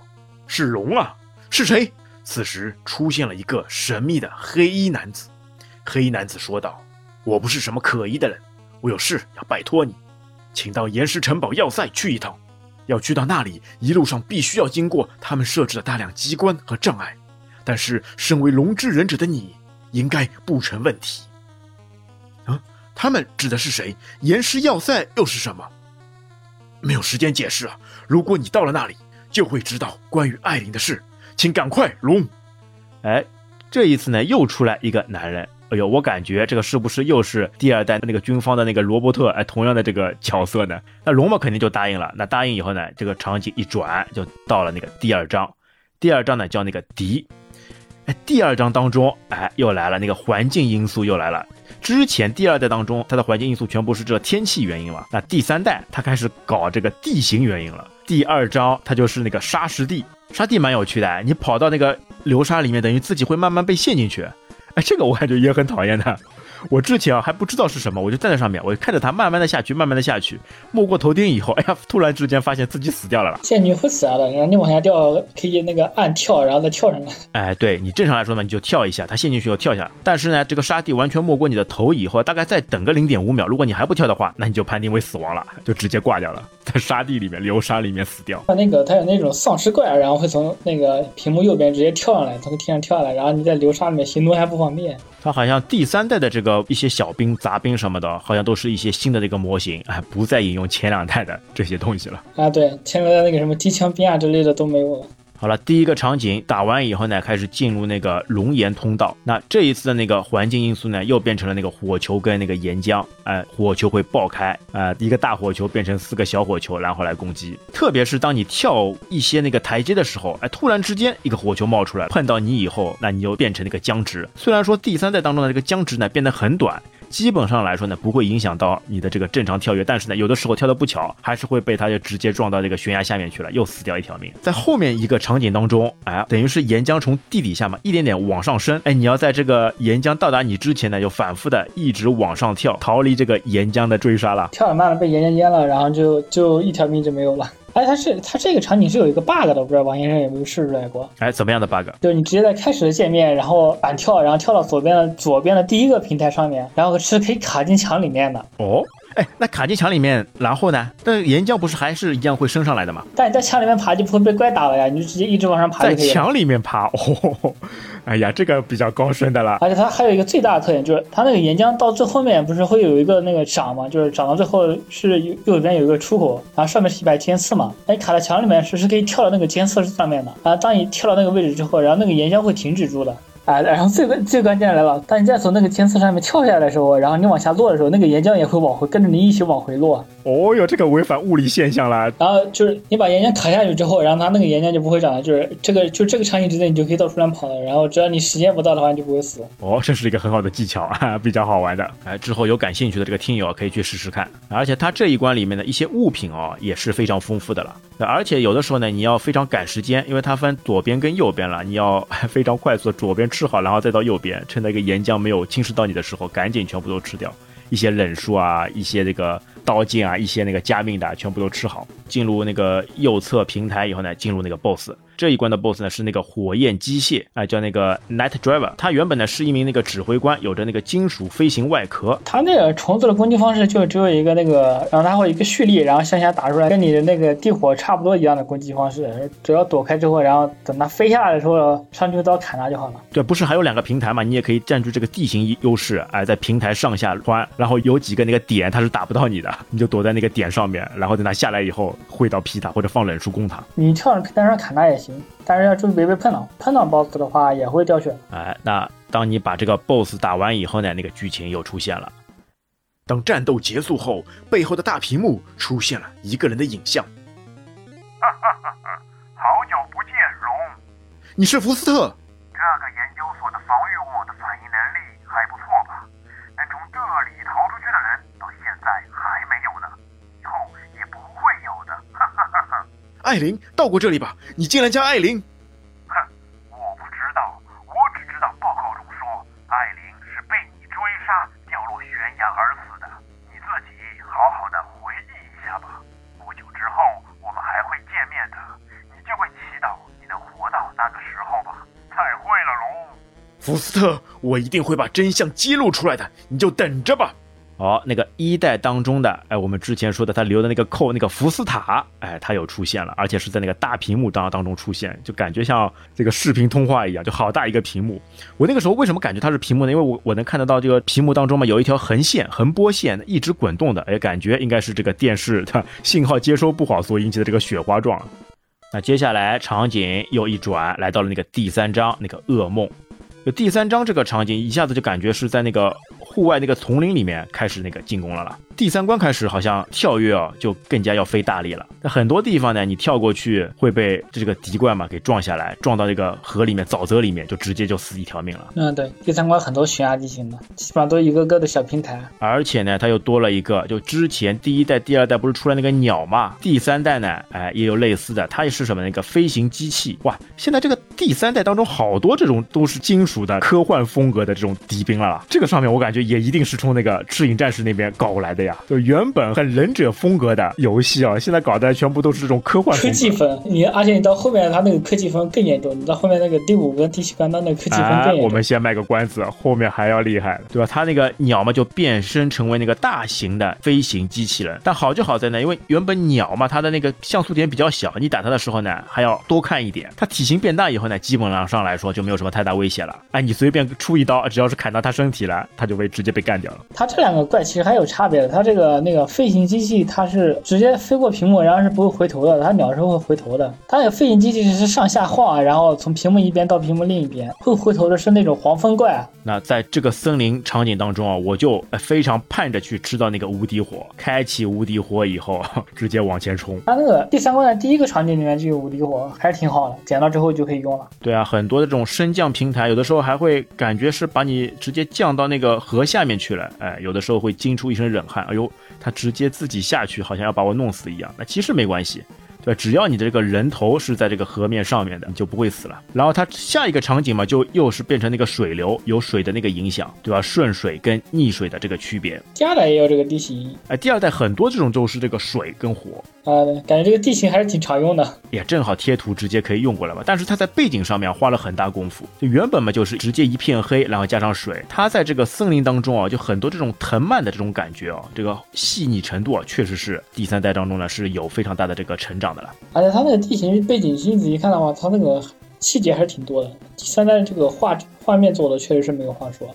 [0.47, 1.15] 是龙啊！
[1.49, 1.91] 是谁？
[2.23, 5.29] 此时出现了一个神秘的黑衣男子。
[5.85, 6.83] 黑衣男子说道
[7.23, 8.37] ：“我不是什么可疑的人，
[8.81, 9.95] 我有事要拜托你，
[10.53, 12.37] 请到岩石城堡要塞去一趟。
[12.87, 17.15] 要去到那里，一路上必须要经过他们设置的大量机关和障碍。
[17.63, 19.55] 但是，身为龙之忍者的你，
[19.91, 21.23] 应该不成问题。
[22.99, 23.95] 他们指的是谁？
[24.21, 25.63] 岩石要塞又是什么？
[26.81, 27.77] 没有时间解释啊！
[28.07, 28.97] 如果你到了那里，
[29.29, 30.99] 就会知道关于艾琳的事。
[31.35, 32.27] 请赶快，龙！
[33.03, 33.23] 哎，
[33.69, 35.47] 这一次呢，又出来一个男人。
[35.69, 39.27] 哎呦，我感觉这个是不是又是第二代那个军方的那个罗伯特？
[39.29, 40.81] 哎，同样的这个角色呢？
[41.03, 42.11] 那龙嘛肯定就答应了。
[42.15, 45.53] 那答应以后呢，这个场景一转，就到了那个第二章。
[45.99, 47.27] 第二章呢叫那个敌。
[48.07, 51.45] 哎，第二章当中，哎，又来了那个环境因素又来了。
[51.81, 55.05] 之前第二代当中，它的环境因素全部是这天气原因了？
[55.11, 57.87] 那第三代它开始搞这个地形原因了。
[58.05, 61.23] 第二招它就是那个沙石地，沙地蛮有趣的。
[61.23, 64.23] 你跑到那个流沙里面，等于自己会慢慢被陷进去。
[64.75, 66.19] 哎，这个我感觉也很讨厌的。
[66.69, 70.39] 我之前啊还不知道是什么，我就站在上面，我就看着它慢慢的下去，慢慢的下去，
[70.71, 73.39] 没过头顶以后，哎呀，突然之间发现自己死掉了啦。
[73.43, 77.11] 陷进去会死啊的，然后你往下掉可以那个按跳，然后再跳上来。
[77.33, 79.89] 哎，对你正常来说呢，你就跳一下，它陷进去后跳下。
[80.03, 88.43] 但是呢，这个沙地完全没过你的头以后，大概再等个零点五秒，如果你还不跳的话，那你就判定为死亡了，就直接挂掉了，在沙地里面流沙里面死掉。
[88.47, 94.97] 它那个它有那种丧尸怪，然后会从那个屏幕右边直接跳上来，从天上跳下来，然后你在流沙里面行动还不方便。
[95.21, 102.23] 它好像第三代的这个一些小兵、杂兵什么的，好像都是一些新的这个模型，哎，不再引用前两代的这些东西了。
[102.35, 105.07] 啊，对，前两代那个什么机枪兵啊之类的都没有了。
[105.39, 109.15] 好了，第一个场景打完以后呢，开始进入那个熔岩通道。
[109.23, 117.55] 那这一次的那个环境因素呢，又变成了那个火球跟那个岩浆，哎，火球会爆开，啊，一个大火球变成四个小火球，然后来攻击。
[117.71, 124.27] 特别是当你跳一些那个台阶的时候，哎，突然之间一个火球冒出来，碰到你以后，那你就变成那个僵直。
[124.35, 126.81] 虽然说第三代当中的这个僵直呢变得很短。
[127.09, 134.31] 基本上来说呢，不会影响到你的这个正常跳跃，但是呢，有的时候跳的不巧，还是会被它就直接撞到这个悬崖下面去了，又死掉一条命。
[134.41, 144.49] 在后面一个场景当中，哎，等于是岩浆从地底下嘛，一点点往上升，哎，你要在这个岩浆到达你之前呢，就反复的一直往上跳，逃离这个岩浆的追杀了。
[144.51, 147.51] 跳的慢了被岩浆淹了，然后就就一条命就没有了。
[147.77, 151.07] 哎，它是它这个场景是有一个 bug 的，我不知道王先生有没有试出来过？
[151.19, 151.87] 哎，怎么样的 bug？
[152.01, 158.43] 就是你直接在开始的界面，然后反跳，然后跳到左边的左边的第一个平台上面，然后是可以卡进墙里面的。
[158.57, 158.81] 哦，
[159.13, 160.89] 哎，那卡进墙里面，然后呢？
[161.03, 163.05] 但岩浆不是还是一样会升上来的吗？
[163.15, 166.13] 但你在墙里面爬就不会被怪打了呀，你就直接一直往上爬在就可以了。
[166.15, 167.53] 墙里面爬，哦，
[168.07, 169.57] 哎呀，这个比较高深的了。
[169.59, 173.89] 而且它还有一个最大的特点，就是它那个岩浆到最后面不是会有一个那个长嘛？
[173.89, 177.73] 就是长到最后是右右边有一个出口，然后上面是一排尖刺嘛。
[177.85, 180.31] 哎，卡在墙里面是是可以跳到那个尖刺上面的。
[180.41, 183.13] 然后当你跳到那个位置之后，然后那个岩浆会停止住的。
[183.47, 190.05] 哎，然后最关最关键来了，当你再从那个尖刺上面跳下来的时候，然后你往下落的时候，那个岩浆也会往回跟着你一起往回落。
[190.23, 192.11] 哦哟，这个违反物理现象了。
[192.17, 197.57] 然后就是你把岩浆卡下去之后，然后它那个岩浆就不会长了，就是这个就这个场景之内你就可以到处乱跑了。
[197.61, 199.39] 然后只要你时间不到的话，你就不会死。
[199.61, 201.89] 哦，这是一个很好的技巧啊， 比较好玩的。
[202.03, 204.27] 哎，之后有感兴趣的这个听友可以去试试看。
[204.49, 207.73] 而且它这一关里面的一些物品哦，也是非常丰富的了。
[207.99, 217.31] 而且有的时候呢，你要非常赶时间，因为它分左边跟右边了，你要 非常快速的左边吃好，然后再到右边，趁那个岩浆没有侵蚀到你的时候，赶紧全部都吃掉。
[217.69, 221.85] 一些忍术啊，一些这个刀剑啊，一些那个加命的啊，全部都吃好。
[222.07, 224.91] 进入那个右侧平台以后呢，进入那个 BOSS。
[225.17, 228.71] 这一关的 BOSS 呢是那个火焰机械，啊、叫那个 Night Driver。
[228.77, 232.17] 他原本呢是一名那个指挥官，有着那个金属飞行外壳。
[232.23, 239.29] 它那个虫子的攻击方式就只有一个那个，然后它会一个蓄力，然后向下打出来，跟你的那个地火差不多一样的攻击方式。
[239.43, 243.01] 只要躲开之后，然后等它飞下来的时候，上去刀砍它就好了。
[243.11, 244.21] 对，不是还有两个平台嘛？
[244.23, 253.63] 你也可以占据这个地形优势，哎，在平台上下穿，然后有几个那个点它是打不到你的，你就躲在那个点上面，然后等他下来以后挥刀劈他或者放冷术攻它。
[253.75, 258.15] 你跳上平台上砍他也行，但是要注意别被碰到，碰到 BOSS 的话也会掉血。
[258.31, 262.11] 哎，那当你把这个 BOSS 打完以后呢，那个剧情又出现了。
[263.05, 267.03] 当战斗结束后，背后的大屏幕出现了一个人的影像。
[268.19, 269.01] 哈哈哈哈
[269.35, 270.51] 好久不见，龙。
[271.35, 272.13] 你是福斯特？
[272.51, 274.16] 这个研究所的防御物
[283.27, 284.37] 艾琳，到过这里吧？
[284.55, 285.43] 你竟然叫艾琳？
[286.07, 286.15] 哼，
[286.71, 289.27] 我不知道，我只知道报告中说
[289.67, 290.95] 艾琳是被你追
[291.27, 293.07] 杀掉落悬崖而死的。
[293.51, 293.91] 你自己
[294.23, 295.99] 好好的回忆一下吧。
[296.39, 297.03] 不久之后
[297.43, 298.55] 我们还会见面的，
[299.11, 301.83] 你就会祈祷你能活到那个时候吧。
[302.15, 303.19] 再会了，龙。
[303.59, 307.35] 福斯特，我一定会把真相揭露出来的，你就等着吧。
[307.77, 318.19] 哦，那个一代当中的，哎，我们之前说的他留的那个扣，那个福斯塔，哎，他又出现了，而且是在那个大屏幕当当中出现，就感觉像这个视频通话一样，就好大一个屏幕。
[318.57, 319.91] 我那个时候为什么感觉它是屏幕呢？
[319.91, 328.19] 因为我我能看得到这个屏幕当中嘛，有一条横线、横波线一直滚动的，哎，感觉应该是这个电视它信号接收不好所引起的这个雪花状。
[328.91, 332.89] 那接下来场景又一转，来到了那个第三章那个噩梦。
[333.45, 335.95] 就第三章这个场景，一下子就感觉是在那个
[336.37, 338.59] 户外那个丛林里面开始那个进攻了啦。
[338.77, 341.83] 第三关开始好像跳跃啊，就更加要费大力了。
[341.99, 348.67] 那很多地方呢，你跳过去会被这个敌怪嘛给撞下来，撞到这个河里面、沼泽里面，就直接就死一条命了。
[348.75, 352.21] 嗯，对，第三关很多悬崖地形的，基本上都一个个的小平台。
[352.37, 356.55] 而且呢，它又多了一个，就之前第一代、第二代不是出来那个鸟嘛？
[356.61, 360.37] 第三代呢，哎，也有类似的，它也是什么那个飞行机器哇！
[360.55, 365.43] 现在这个第三代当中好多这种都是金属的科幻风格的这种敌兵了啦。
[365.49, 368.77] 这个上面我感觉也一定是从那个赤影战士那边搞过来的呀。
[368.87, 373.09] 就原本很忍者风格的游戏啊，现在搞的全部都是这种科幻科。
[373.09, 378.43] 技风，你而且你到后面它那个科技风更严重，你到后面那个第五跟第七关它那个科技风哎更，严重。
[378.43, 380.87] 我们先卖个关子，后面还要厉害了，对吧？
[380.89, 384.79] 它那个鸟嘛，就变身成为那个大型的飞行机器人。
[384.83, 390.09] 但好就好在呢，因为原本鸟嘛，它的那个像素点比较小，你打它的时候呢，还要多看一点。
[390.15, 393.15] 它体型变大以后呢，基本上上来说就没有什么太大威胁了。
[393.31, 396.79] 哎，你随便出一刀，只要是砍到它身体了，它就被直接被干掉了。
[396.93, 403.71] 它这两个怪其实还有差别的，它这个那个飞行机器它是直接飞过屏幕，然后是不会回头的，它鸟是会回头的。
[403.87, 409.29] 它那个飞行机器是上下晃啊，然后从屏幕一边到屏幕另一边，会回头的是那种黄蜂怪啊。
[409.43, 414.03] 那在这个森林场景当中啊，我就呃非常盼着去吃到那个无敌火。
[414.17, 415.63] 开启无敌火以后，
[415.95, 416.81] 直接往前冲。
[416.87, 421.07] 它那个第三关的第一个场景里面就有无敌火，还是挺好的，捡到之后就可以用了。
[421.21, 431.33] 对啊，很多的这种升降平台，有的时候还会感觉是把你直接降到那个河下面去了，哎，有的时候会惊出一身冷汗，哎呦，他直接自己下去，好像要把我弄死一样。
[431.37, 432.23] 那其实没关系，
[432.67, 436.01] 对对，只要你的这个人头是在这个河面上面的，你就不会死了。
[436.11, 440.41] 然后它下一个场景嘛，就又是变成那个水流，有水的那个影响，对吧？
[440.41, 442.41] 顺水跟逆水的这个区别。
[442.53, 446.51] 第二代也有这个地形，哎，第二代很多这种都是这个水跟火，啊、
[446.85, 448.37] 感觉这个地形还是挺常用的。
[448.51, 450.21] 也正好贴图直接可以用过来嘛。
[450.25, 454.83] 但是它在背景上面花了很大功夫，就原本嘛就是直接一片黑，然后加上水。
[454.89, 462.53] 它在这个森林当中啊，就很多这种藤蔓的这种感觉啊，这个细腻程度啊，确实是第三代当中呢是有非常大的这个成长
[462.93, 465.41] 而且它那个地形背景，你仔细看的话，它那个
[465.79, 466.71] 细节还是挺多的。
[466.95, 469.67] 第三代这个画画面做的确实是没有话说。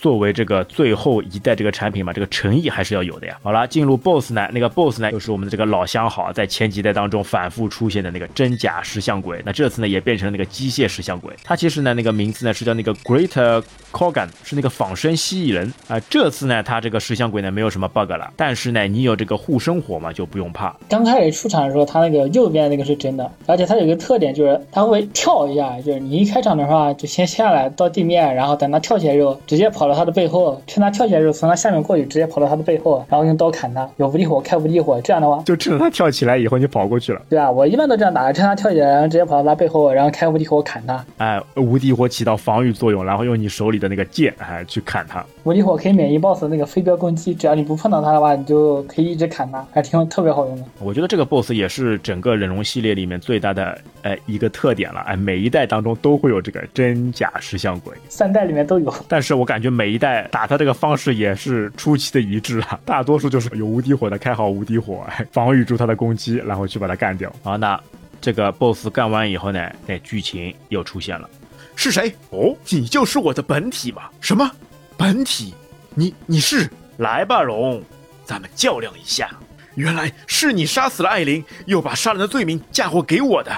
[0.00, 3.36] 作为这个最后一代这个产品嘛，这个诚意还是要有的呀。
[3.42, 9.42] 好了，进入 BOSS 呢，那个 BOSS 呢，就是我们的这个老相好，在前几代当中反复出现的那个真假石像鬼。
[9.44, 11.34] 那这次呢，也变成了那个机械石像鬼。
[11.42, 20.76] 它其实呢，那个名字呢是叫那个 Great Kogan，是那个仿生蜥蜴人啊、这次呢，它这个石像鬼呢没有什么 bug 了，但是呢，你有这个护身火嘛，就不用怕。
[20.88, 41.04] 刚开始出场的时候，它那个右边那个是真的，而且它有一个特点就是它会跳一下，就是你一开场的话就先下来到地面，然后等它跳起来之后，直接跑到他的背后，趁他跳起来的时候从他下面过去，直接跑到他的背后，然后用刀砍他，有无敌火开无敌火，这样的话，就趁着他跳起来以后，你跑过去了，对啊，我一般都这样打，趁他跳起来，然后直接跑到他背后，然后开无敌火砍他。
[41.16, 45.24] 哎，无敌火起到防御作用，然后用你手里的那个剑，哎，去砍他。
[45.44, 50.62] 无敌火可以免疫 BOSS 那个飞镖攻击，只要你不碰到他的话，你就可以一直砍他，还挺特别好用的。
[50.80, 58.92] 我觉得这个 BOSS 也是整个忍龙系列里面最大的哎一个特点了，哎，每一代当中都会有这个真假石像鬼，三代里面都有。
[59.08, 67.32] 但是我感觉每一代打他这个方式也是出奇的一致啊，大多数就是有无敌火的开好无敌火，哎， 防御住他的攻击，然后去把他干掉。
[67.44, 67.80] 好，那
[68.20, 71.30] 这个 BOSS 干完以后呢，那，剧情又出现了，
[71.76, 72.12] 是谁？
[72.30, 74.10] 哦，你就是我的本体吗？
[74.20, 74.50] 什么
[74.96, 75.54] 本体？
[75.94, 76.68] 你你是？
[76.96, 77.80] 来吧，龙，
[78.24, 79.30] 咱们较量一下。
[79.76, 83.52] 原来是你杀死了艾琳，又把杀人的罪名嫁祸给我的。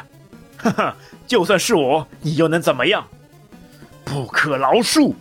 [0.59, 3.03] 哈哈，就算是我，你又能怎么样？
[4.05, 5.15] 不可饶恕！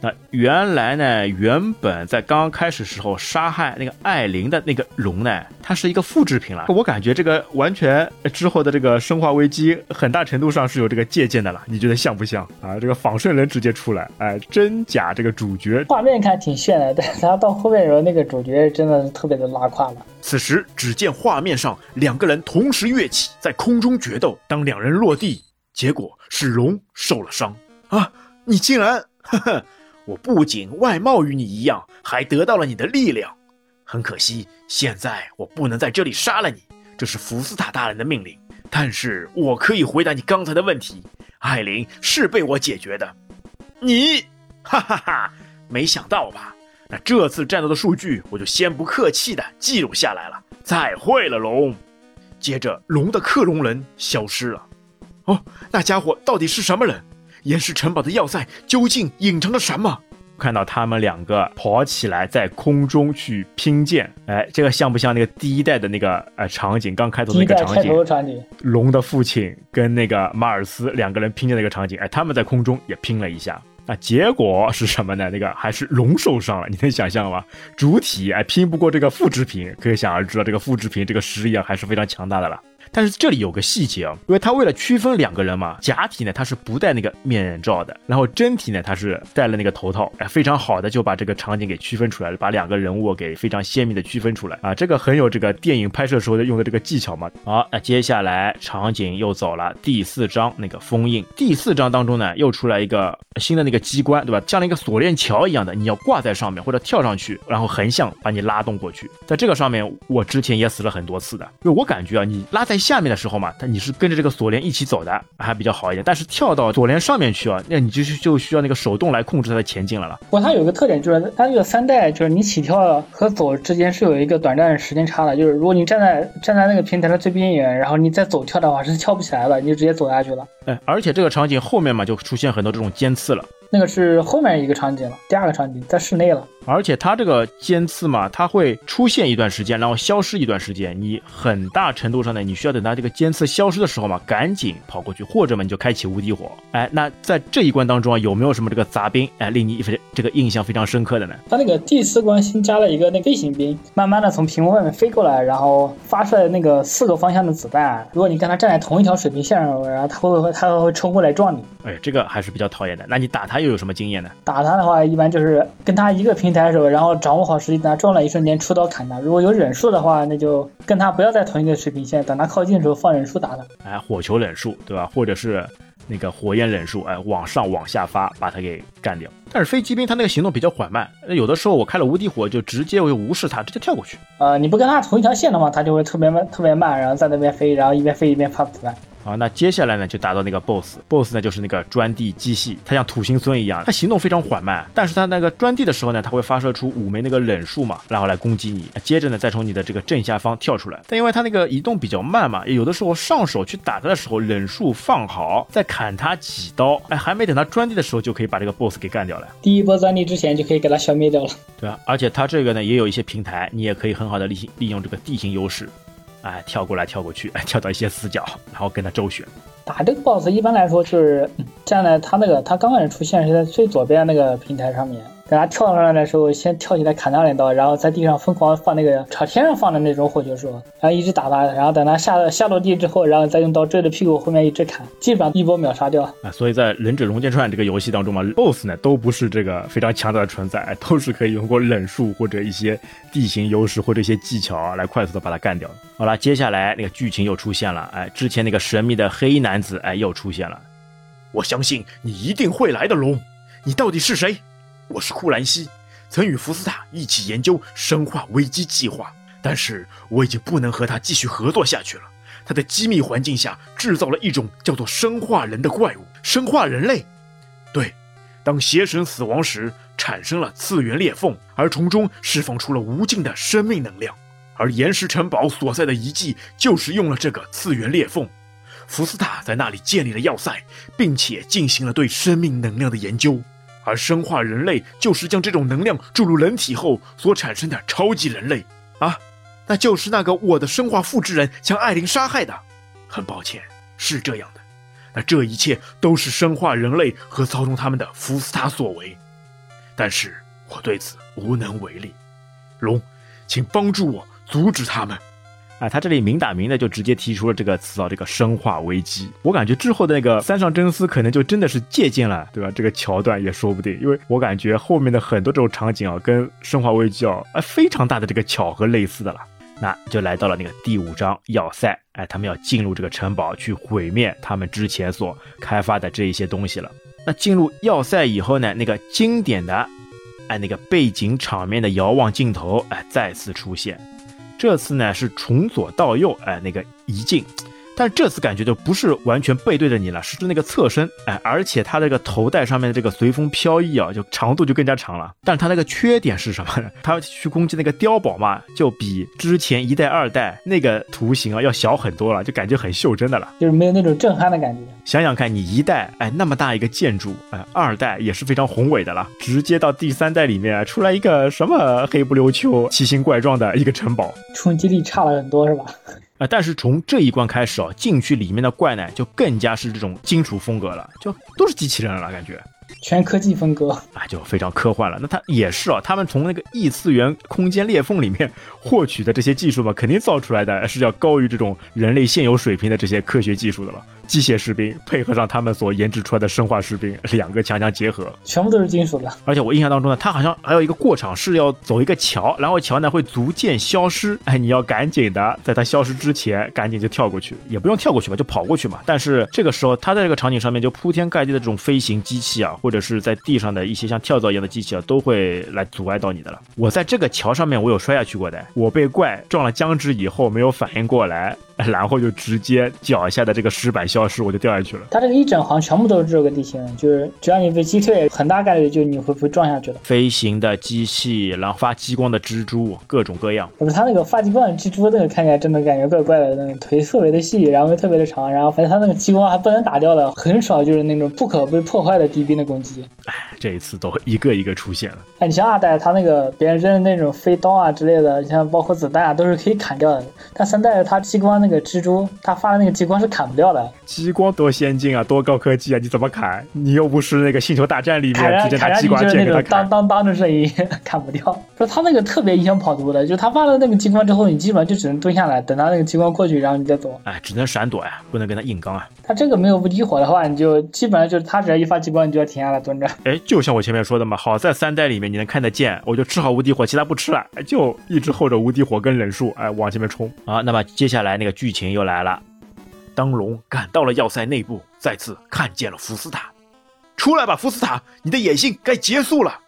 [0.00, 6.64] 那原来呢，原本在刚刚开始时候杀害那个艾琳的那个龙呢，它是一个复制品了。
[6.68, 11.62] 我感觉这个完全之后的这个生化危机，很大程度上是有这个借鉴的了。
[11.66, 12.78] 你觉得像不像啊？
[12.80, 20.06] 这个仿生人直接出来，哎，真假这个主角画面看挺炫的，但是它到后面的时候，那个主角真的是特别的拉胯了。
[20.22, 24.38] 此时，只见画面上两个人同时跃起，在空中决斗。
[24.48, 25.42] 当两人落地，
[25.74, 27.54] 结果是龙受了伤
[27.88, 28.10] 啊！
[28.44, 29.64] 你竟然，呵呵，
[30.04, 33.34] 我不仅外貌与你一样，还得到了你的力量。
[33.84, 36.62] 很可惜，现在我不能在这里杀了你，
[36.96, 38.38] 这是福斯塔大人的命令。
[38.70, 41.02] 但是我可以回答你刚才的问题，
[41.38, 43.16] 艾琳是被我解决的。
[43.80, 44.24] 你，
[44.62, 45.32] 哈哈哈，
[45.68, 46.54] 没想到吧？
[46.88, 50.40] 那这次战斗的数据，我就先不客气的记录下来了。
[50.62, 51.74] 再会了，龙。
[52.38, 54.66] 接着，龙的克隆人消失了。
[55.24, 57.02] 哦，那家伙到底是什么人？
[57.44, 59.98] 岩石城堡的要塞究竟隐藏着什么？
[60.38, 66.94] 看到他们两个跑起来，在空中去拼剑，哎，这个像不像那个第一代的那个呃场景？
[66.94, 73.60] 刚开头第一代开那个场景，头的场景，龙的父亲跟那个马尔斯两个人拼的那个场景，哎，他们在空中也拼了一下。
[73.84, 75.28] 啊，结果是什么呢？
[75.30, 77.44] 那个还是龙受伤了，你能想象吗？
[77.76, 82.58] 主体哎拼不过这个复制品，可想而知了，这个复制品这个实力啊还是非常强大的了。
[82.92, 97.30] 但是这里有个细节啊，因为他为了区分两个人嘛，假体呢他是不戴那个面罩的，然后真体呢他是戴了那个头套，哎，非常好的就把这个场景给区分出来了，把两个人物给非常鲜明的区分出来啊，这个很有这个电影拍摄时候的用的这个技巧嘛。
[97.44, 104.42] 好，那接下来场景又走了第四章那个封印，第四章当中呢又出来一个新的那个机关，对吧？
[104.46, 109.08] 像那个锁链桥一样的，你要挂在上面或者跳上去，然后横向把你拉动过去。
[109.26, 116.02] 在这个上面，我之前也死了很多次的，因为我感觉啊，你拉在下面的时候嘛，它你是跟着这个锁链一起走的，还比较好一点。
[116.04, 120.18] 但是跳到锁链上面去啊，那你就就需要那个手动来控制它的前进了了。
[120.22, 125.36] 不过它有个特点，就是它这个三代，就是你起跳和走之间是有一个短暂时间差的。
[125.36, 130.46] 就是如果你站在站在那个平台的最边缘，然后你再走跳的话，是跳不起来了，你就直接走下去了。
[130.64, 133.44] 哎，而且这个场景后面嘛，就出现很多这种尖刺了。
[133.72, 136.46] 那个是后面一个场景了，第二个场景在室内了。
[136.66, 140.94] 而且它这个尖刺嘛，它会出现一段时间，然后消失一段时间。
[141.00, 146.50] 你很大程度上呢，你需要等它这个尖刺消失的时候嘛，赶紧跑过去，或者嘛你就开启无敌火。
[146.72, 151.34] 哎，那在这一关当中啊，有没有什么这个杂兵哎令你非这个印象非常深刻的呢？
[151.48, 158.06] 它那个第四关新加了一个那个飞行兵，慢慢的从屏幕外面飞过来，然后发射那个四个方向的子弹。
[158.12, 161.64] 如果你跟他站在同一条水平线上，然后他会会他会冲过来撞你。
[161.84, 163.06] 哎，这个还是比较讨厌的。
[163.08, 164.30] 那你打它还有有什么经验呢？
[164.42, 169.20] 打他的话，一般就是跟他一个平台的时候，然后掌握好时机，等他撞了一瞬间出刀砍他。
[169.20, 173.66] 如果有忍术的话，那就跟他不要在同一个水平线，等他靠近的时候放忍术打他。
[173.84, 175.10] 哎，火球忍术，对吧？
[175.14, 175.62] 或者是
[176.08, 179.30] 那个火焰忍术，哎，往上往下发，把他给干掉。
[179.52, 184.16] 但是飞机兵他那个行动比较缓慢，有的时候我开了无敌火，就直接我就无视他，直接跳过去。
[184.38, 188.94] 呃，你不跟他同一条线的话，他就会特别慢，特别慢，然后在那边飞，然后一边飞一边发子弹。
[189.22, 200.98] 好，那接下来呢，就打到那个 boss，boss 呢就是那个钻地机器，它像土行孙一样，它行动非常缓慢，但是它那个钻地的时候呢，它会发射出五枚那个冷术嘛，然后来攻击你，接着呢再从你的这个正下方跳出来。
[201.06, 209.46] 但因为它那个移动比较慢嘛，有的时候上手去打它的时候，冷术放好，再砍它几刀，哎，还没等它钻地的时候，就可以把这个 boss 给干掉了。
[209.60, 211.50] 第一波钻地之前就可以给它消灭掉了。
[211.78, 215.86] 对啊，而且它这个呢也有一些平台，你也可以很好的利利用这个地形优势。
[216.42, 219.46] 哎，跳过来跳过去， 跳到一些死角，然后跟他周旋。
[219.84, 221.50] 打这个 boss 一般来说就是
[221.84, 225.20] 站在他那个他刚开始出现是在最左边那个平台上面。
[225.50, 236.22] 等他跳上来的时候，先跳起来砍他两刀，然后在地上疯狂放那个朝天上放的那种火球术，然后一直打他，然后等他下下落地之后，然后再用刀追着屁股后面一直砍，基本上一波秒杀掉。
[236.44, 242.96] 啊，所以在《忍者龙剑传》这个游戏当中嘛，BOSS 呢都不是这个非常强大的存在，都是可以通过忍术或者一些
[243.32, 245.90] 地形优势或者一些技巧来快速的把它干掉。
[246.16, 250.80] 好了，接下来那个剧情又出现了，哎，之前那个神秘的黑衣男子哎又出现了。
[251.50, 253.36] 我相信你一定会来的，龙，
[253.82, 254.56] 你到底是谁？
[255.12, 255.88] 我是库兰西。
[256.28, 262.22] 曾与福斯塔一起研究生化危机计划，但是我已经不能和他继续合作下去了。
[262.64, 267.26] 他在机密环境下制造了一种叫做生化人的怪物，生化人类。
[267.92, 268.14] 对，
[268.62, 274.32] 当邪神死亡时，产生了次元裂缝，而从中释放出了无尽的生命能量。
[274.76, 278.48] 而岩石城堡所在的遗迹就是用了这个次元裂缝。
[279.08, 280.80] 福斯塔在那里建立了要塞，
[281.18, 283.60] 并且进行了对生命能量的研究。
[284.10, 288.84] 而生化人类就是将这种能量注入人体后所产生的超级人类
[289.20, 289.38] 啊，
[289.86, 292.76] 那就是那个我的生化复制人将艾琳杀害的。
[293.28, 293.80] 很抱歉，
[294.16, 294.80] 是这样的。
[295.32, 299.38] 那这一切都是生化人类和操纵他们的福斯塔所为，
[300.16, 302.34] 但是我对此无能为力。
[302.98, 303.22] 龙，
[303.68, 305.38] 请帮助我阻止他们。
[306.00, 309.50] 啊，他这里明打明的就直接提出了这个词啊，这个生化危机。
[309.60, 312.90] 我感觉之后的那个三上真司可能就真的是借鉴了，对吧？
[312.92, 319.60] 这个桥段也说不定，因为我感觉后面的很多这种场景啊，跟生化危机啊，哎，非常大的这个巧合类似的了。
[320.00, 327.12] 那就来到了那个第五章要塞，哎，他们要进入这个城堡去毁灭他们之前所开发的这一些东西了。
[327.46, 330.08] 那进入要塞以后呢，那个经典的，
[330.68, 334.18] 哎，那个背景场面的遥望镜头，哎，再次出现。
[334.80, 337.62] 这次呢是从左到右，哎，那个一镜。
[338.20, 345.50] 但是这次感觉就不是完全背对着你了，是那个侧身，哎，而且它这个头戴上面的这个随风飘逸啊，就长度就更加长了。
[345.64, 347.08] 但是它那个缺点是什么呢？
[347.22, 355.00] 它去攻击那个碉堡嘛，就比之前一代、二代那个图形啊要小很多了，就感觉很袖珍的了，就是没有那种震撼的感觉。
[355.24, 366.04] 想想看，你一代哎那么大一个建筑，哎，二代也是非常宏伟的了，直接到第三代里面出来一个什么黑不溜秋、奇形怪状的一个城堡，冲击力差了很多，是吧？
[366.60, 372.78] 啊，但是从这一关开始啊，禁区里面的怪呢，就更加是这种金属风格了，就都是机器人了，感觉
[373.22, 375.38] 全科技风格啊，就非常科幻了。
[375.40, 378.70] 那它也是啊，他们从那个异次元空间裂缝里面
[379.00, 384.22] 获取的这些技术嘛，肯定造出来的是要高于这种人类现有水平的这些科学技术的了。
[384.50, 389.48] 机械士兵配合上他们所研制出来的生化士兵， 两个强强结合，全部都是金属的。
[389.64, 394.58] 而且我印象当中呢，它好像还有一个过场是要走一个桥，然后桥呢会逐渐消失。
[394.66, 399.20] 哎，你要赶紧的，在它消失之前，赶紧就跳过去，也不用跳过去吧，就跑过去嘛。
[399.24, 406.80] 但是这个时候，它在这个场景上面就铺天盖地的这种飞行机器啊，或者是在地上的一些像跳蚤一样的机器啊，都会来阻碍到你的了。
[406.96, 411.76] 我在这个桥上面，我有摔下去过的，我被怪撞了僵直以后，没有反应过来。
[412.06, 415.22] 然后就直接脚下的这个石板消失，我就掉下去了。
[415.30, 420.18] 它这个一整行全部都是这个地形，就是只要你被击退，很大概率就你会被撞下去了。
[420.22, 423.88] 飞行的机器，然后发激光的蜘蛛，各种各样。
[423.98, 433.24] 不是它那个发激光的蜘蛛，那个看起来真的感觉怪怪的，那个腿特别的细，然后又特别的长，然后反正它那个激光还不能打掉的，很少就是那种不可被破坏的敌兵的攻击。
[433.46, 435.38] 哎，这一次都一个一个出现了。
[435.58, 440.44] 哎，你像二代，它那个别人扔的那种飞刀啊之类的，像包括子弹啊，都是可以砍掉的。
[440.74, 446.18] 但三代它激光那个蜘蛛，他发的那个激光是砍不掉的，激光多先进啊，多高科技啊！
[446.20, 446.84] 你怎么砍？
[446.92, 450.08] 你又不是那个星球大战里面直接拿激光剑给他那种当。
[450.10, 450.90] 当当的声音，
[451.24, 451.64] 砍不掉。
[451.96, 457.40] 说他那个特别影响跑图的，就他发了那个激光之后，你基本上就只能蹲下来，等他那个激光过去，然后你再走。
[457.44, 459.28] 哎，只能闪躲呀，不能跟他硬刚啊！
[459.42, 463.26] 他这个没有无敌火的话，你就基本上就是他只要一发激光，你就要停下来蹲着。
[463.44, 470.80] 哎，就像我前面说的嘛，好在三代里面你能看得见，我就吃好无敌火，其他不吃了，哎就一直候着无敌火跟忍术，哎，往前面冲啊。
[470.80, 472.62] 那么接下来那个剧情又来了，
[473.34, 476.70] 当龙赶到了要塞内部，再次看见了福斯塔。
[477.38, 479.80] 出来吧，福斯塔，你的野性该结束了。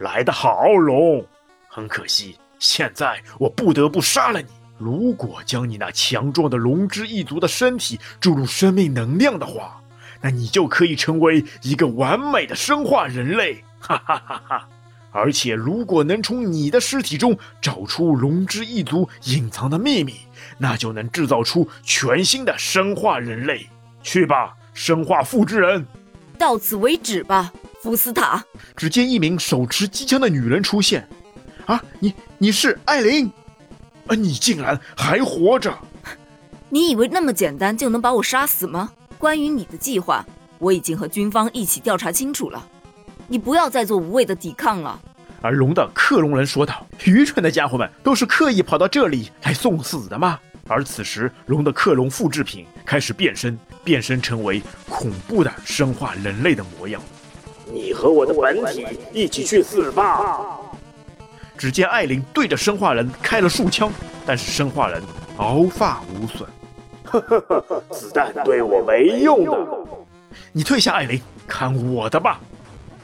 [0.00, 1.24] 来得好，龙。
[1.66, 4.48] 很可惜，现在我不得不杀了你。
[4.76, 9.80] 如果将你那强壮的龙之一族的身体注入生命能量的话，
[10.20, 13.64] 那你就可以成为一个完美的生化人类。
[13.80, 14.68] 哈哈哈哈！
[15.10, 20.16] 而且，如果能从你的尸体中找出龙之一族隐藏的秘密，
[20.58, 23.68] 那就能制造出全新的生化人类。
[24.02, 25.86] 去吧，生化复制人！
[26.38, 27.52] 到此为止吧，
[27.82, 28.44] 福斯塔。
[28.76, 31.08] 只见一名手持机枪的女人出现。
[31.66, 33.30] 啊，你你是艾琳？
[34.06, 35.74] 啊，你竟然还活着！
[36.68, 38.92] 你以为那么简单就能把我杀死吗？
[39.16, 40.26] 关于你的计划，
[40.58, 42.68] 我已经和军方一起调查清楚了。
[43.26, 45.00] 你不要再做无谓的抵抗了。
[45.44, 56.98] 而龙的克隆人说道：“愚蠢的家伙们，都是刻意跑到这里来送死的吗？”而此时，龙的克隆复制品开始变身，变身成为恐怖的生化人类的模样。
[57.70, 60.58] 你和我的本体一起去死吧！
[61.58, 63.92] 只见艾琳对着生化人开了数枪，
[64.24, 65.02] 但是生化人
[65.36, 66.48] 毫发无损。
[67.92, 69.68] 子弹对我没用的。
[70.52, 72.40] 你退下，艾琳，看我的吧！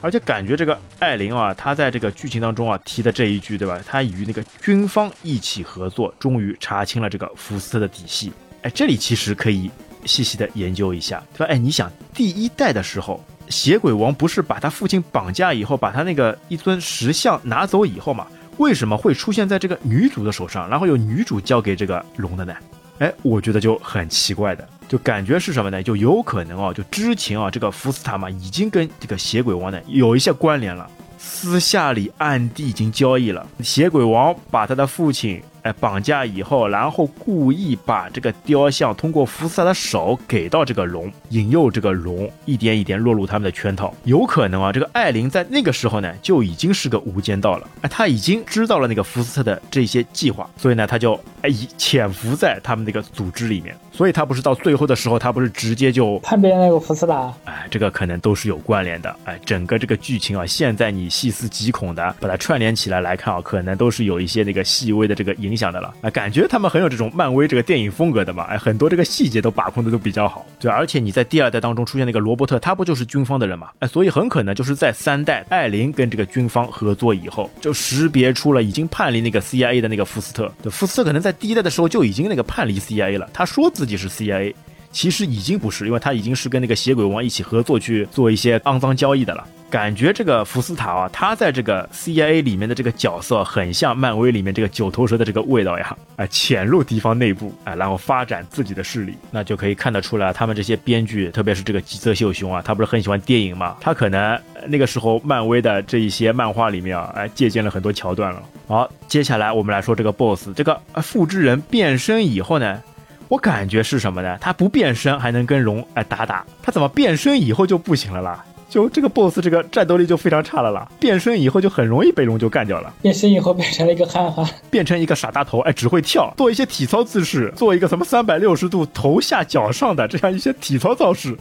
[0.01, 3.79] 而且感觉这个艾琳啊，她在这个剧情当中啊提的这一句，对吧？
[3.87, 8.33] 她与那个军方一起合作，终于查清了这个福斯特的底细。
[8.63, 9.69] 哎，这里其实可以
[10.05, 11.53] 细细的研究一下，对吧？
[11.53, 18.27] 哎，你想第一代的时候，邪鬼王不是把他父亲绑架以后，把他那个一尊石像拿走以后嘛？
[18.57, 22.53] 为什么会出现在这个女主的手上，然后由女主交给这个龙的呢？
[22.99, 25.81] 哎，我觉得就很奇怪的，就感觉是什么呢？
[25.81, 30.85] 就有可能啊，就之前啊，这个福斯塔嘛，已经跟这个邪鬼王呢有一些关联了，
[31.17, 33.47] 私下里暗地已经交易了。
[33.63, 43.93] 邪鬼王把他的父亲哎绑架以后，然后故意把这个雕像通过福斯塔的手给到这个龙，引诱这个龙一点一点落入他们的圈套。
[44.03, 53.73] 有可能啊，这个艾琳在那个时候呢就已经是个无间道了，哎，他已经知道了那个福斯特的这些计划，所以呢，他就哎潜伏在他们那个组织里面。
[54.01, 59.15] 所以他不是到最后的时候，他不是直接就叛变那个福斯达，哎，这个可能都是有关联的。
[59.25, 65.93] 哎，整个这个剧情啊，现在你细思极恐的把它串联起来来看啊，可能都是有一些那个细微的这个影响的了。
[66.01, 68.45] 哎，感觉他们很有这种漫威这个电影风格的嘛。
[68.45, 70.43] 哎，很多这个细节都把控的都比较好。
[70.59, 73.69] 对，而且你在第二代当中出现那个罗伯特，他不就是军方的人嘛？
[73.77, 80.51] 哎，所以很可能就是在三代艾琳跟这个军方合作以后，就识别出了已经叛离那个 CIA 的那个福斯特。
[80.63, 84.53] 对，福斯特可能在第一代的时候就已经那个叛离 CIA 了，他说自己是 CIA。
[84.91, 89.47] 其实已经不是，因为他已经是跟那个邪鬼王一起合作去做一些肮脏交易的了。
[89.69, 95.95] 感觉这个福斯塔啊，他在这个 CIA 里面的这个角色，很像漫威里面这个九头蛇的这个味道呀！
[96.17, 103.77] 啊，潜入敌方内部，啊，然后发展自己的势力，那就可以看得出来，他们这些编剧，特别是这个吉泽秀雄啊，他不是很喜欢电影嘛？
[103.79, 104.37] 他可能
[104.67, 108.43] 那个时候漫威的这一些漫画里面啊，哎，借鉴了很多桥段了。
[108.67, 112.83] 好，接下来我们来说这个 BOSS，这个复制人变身以后呢？
[113.31, 114.37] 我感觉是什么呢？
[114.41, 118.43] 他不变身还能跟龙哎打打，他怎么变身以后就不行了啦？
[118.67, 122.93] 就这个 boss 这个战斗力就非常差了啦，变身以后就很容易被龙就干掉了。
[123.01, 131.33] 变身以后变成了一个憨憨，变成一个傻大头，哎，只会跳，做一些体操姿势，做一个什么三百六十度头下脚上的这样一些体操造势。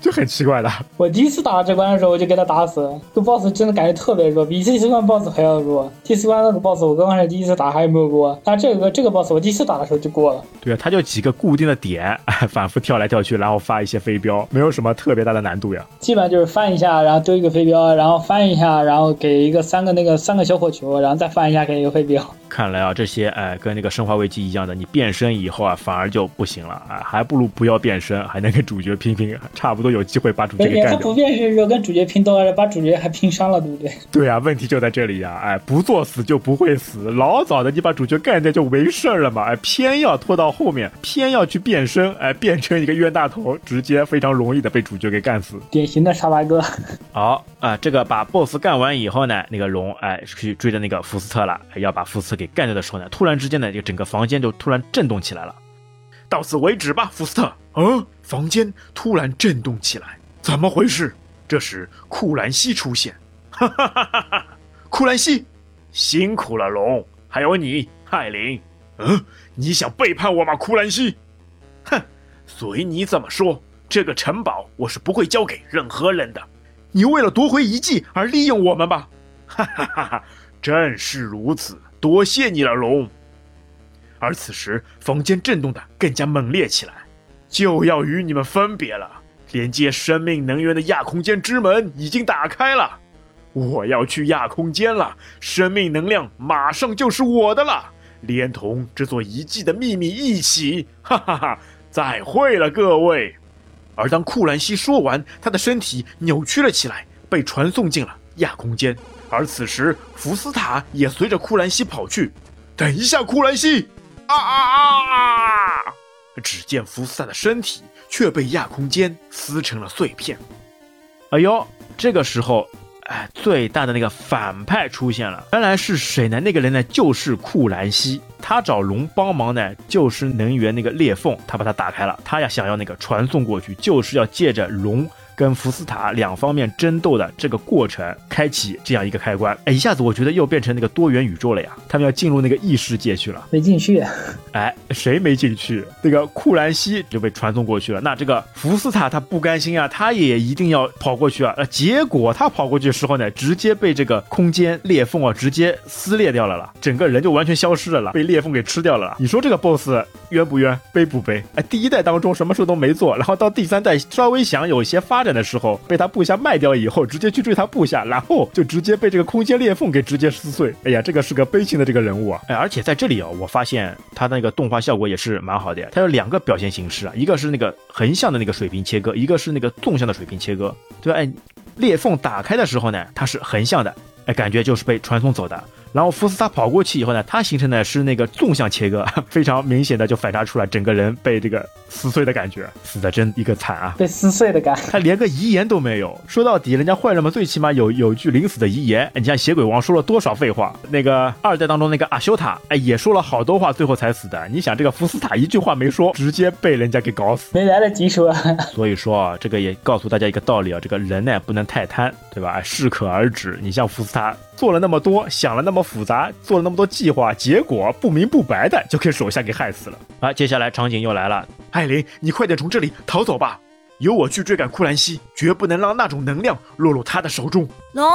[0.00, 0.70] 就很奇怪的。
[0.96, 2.88] 我第一次打这关的时候，我就给他打死。
[3.14, 5.90] 这 boss 真的感觉特别弱，比第四关 boss 还要弱。
[6.02, 10.42] 第四关那个 boss 我刚开始第一次打还没有过，但这个这个 boss 我第一次打的时候就过了。
[10.60, 15.84] 对啊，他就几个固定的点，哎， 反复跳来跳去，然后发一些飞镖，没有什么特别大的难度呀。
[16.00, 22.24] 基本上就是翻一下，然后丢一个飞镖，然后翻一下，然后给一个三个那个三个小火球，然后再翻一下给一个飞镖。
[22.52, 30.92] 看来啊，这些哎，跟那个《生化危机》一样的，你变身以后啊，反而就不行了啊，还不如不要变身，还能跟主角拼拼，差不多有机会把主角给干掉。
[30.92, 33.90] 他不变身的时候跟主角拼多了，把主角还拼伤了，对不对？
[34.12, 35.40] 对啊，问题就在这里呀！
[35.42, 39.44] 哎，不作死就不会死，老早的你把主角干掉就没事了嘛！
[39.44, 45.56] 哎，偏要拖到后面，偏要去变身，哎，变成一个冤大头，直接非常容易的被主角给干死。
[45.70, 46.62] 典型的沙巴哥。
[47.12, 55.54] 好啊，这个把 BOSS 干完以后呢，那个龙哎去追着那个福斯特了，要把福斯特给干掉的时候呢，突然之间呢，就整个房间就突然震动起来了。
[56.28, 57.52] 到此为止吧，福斯特。
[57.74, 61.14] 嗯，房间突然震动起来，怎么回事？
[61.46, 63.14] 这时库兰西出现，
[63.50, 64.46] 哈哈哈哈哈！
[64.88, 65.44] 库兰西，
[65.92, 68.60] 辛苦了，龙，还有你，艾琳。
[68.98, 69.24] 嗯，
[69.54, 71.16] 你想背叛我吗，库兰西？
[71.84, 72.02] 哼，
[72.46, 73.62] 随你怎么说。
[73.88, 76.42] 这个城堡我是不会交给任何人的。
[76.90, 79.08] 你为了夺回遗迹而利用我们吧？
[79.46, 80.24] 哈哈哈哈！
[80.62, 83.08] 正是如此，多谢你了，龙。
[84.18, 86.92] 而此时，房间震动的更加猛烈起来，
[87.48, 89.08] 就要与你们分别了。
[89.52, 92.98] 连接生命能源的亚空间之门已经打开了，
[93.52, 95.16] 我要去亚空间了。
[95.38, 97.84] 生命能量马上就是我的了，
[98.22, 100.88] 连同这座遗迹的秘密一起。
[101.02, 101.58] 哈哈哈！
[101.88, 103.36] 再会了，各位。
[103.94, 108.96] 而当库兰西说完，他的身体扭曲了起来，被传送进了亚空间。
[109.32, 112.30] 而此时，福斯塔也随着库兰西跑去。
[112.76, 113.88] 等一下，库兰西！
[114.26, 115.94] 啊啊啊！
[116.42, 117.82] 只见福斯塔的身体。
[118.12, 120.38] 却被亚空间撕成了碎片。
[121.30, 121.66] 哎呦，
[121.96, 122.68] 这个时候，
[123.04, 125.42] 哎，最大的那个反派出现了。
[125.54, 126.38] 原来是谁呢？
[126.38, 128.20] 那个人呢，就是库兰西。
[128.38, 132.20] 他找龙帮忙呢，就是能源那个裂缝，他把它打开了。
[132.22, 135.08] 他呀，想要那个传送过去，就是要借着龙。
[135.42, 141.70] 跟福斯塔两方面争斗的这个过程，开启这样一个开关，哎，一下子我觉得又变成那个多元宇宙了呀！
[141.88, 144.00] 他们要进入那个异世界去了，没进去，
[144.52, 145.84] 哎，谁没进去？
[146.00, 148.00] 那个库兰西就被传送过去了。
[148.02, 151.52] 那这个福斯塔他不甘心啊，他也一定要跑过去啊。
[151.56, 159.16] 呃，结果他跑过去的时候呢，直接被这个空间裂缝啊直接撕裂掉了啦，整个人就完全消失了啦，被裂缝给吃掉了。
[159.18, 159.90] 你说这个 boss
[160.28, 160.78] 冤不冤？
[160.92, 161.42] 悲不悲？
[161.56, 165.22] 哎，第一代当中什么事都没做，然后到第三代稍微想有些发。
[165.22, 170.74] 发的时候被他部下卖掉以后，直接去追他部下，然后就直接被这个空间裂缝给直接撕碎。
[170.84, 172.40] 哎呀，这个是个悲情的这个人物啊！
[172.48, 175.80] 哎，而且在这里啊，我发现他那个动画效果也是蛮好的。
[175.80, 175.88] 呀。
[175.92, 181.18] 他有两个表现形式啊，一个是那个横向的那个水平切割，一个是那个纵向的水平切割，对吧？
[181.18, 181.30] 哎，
[181.76, 183.94] 裂缝打开的时候呢，它是横向的，
[184.26, 185.62] 哎，感觉就是被传送走的。
[185.92, 193.94] 然后福斯塔跑过去以后呢，他形成的是那个纵向切割， 非常明显的就反差出来，整个人被这个撕碎的感觉，死的真一个惨啊！
[193.98, 196.18] 被撕碎的感，他连个遗言都没有。
[196.26, 199.10] 说到底，人家坏人们最起码有有句临死的遗言。
[199.14, 200.74] 你像血鬼王说了多少废话？
[200.88, 204.48] 那个二代当中那个阿修塔，哎，也说了好多话，最后才死的。
[204.48, 208.32] 你想这个福斯塔一句话没说，直接被人家给搞死，没来得及说。
[208.72, 212.62] 所以说啊，这个也告诉大家一个道理啊，这个人呢不能太贪，对吧？
[212.62, 213.58] 适可而止。
[213.60, 214.34] 你像福斯塔。
[214.62, 219.98] 做了那么多，想了那么复杂，做了那么多计划，结果不明不白的就给手下给害死了。
[220.20, 223.58] 啊，接下来场景又来了，艾琳，你快点从这里逃走吧，
[223.98, 227.68] 由我去追赶库兰西，绝不能让那种能量落入他的手中。
[227.90, 228.08] 龙，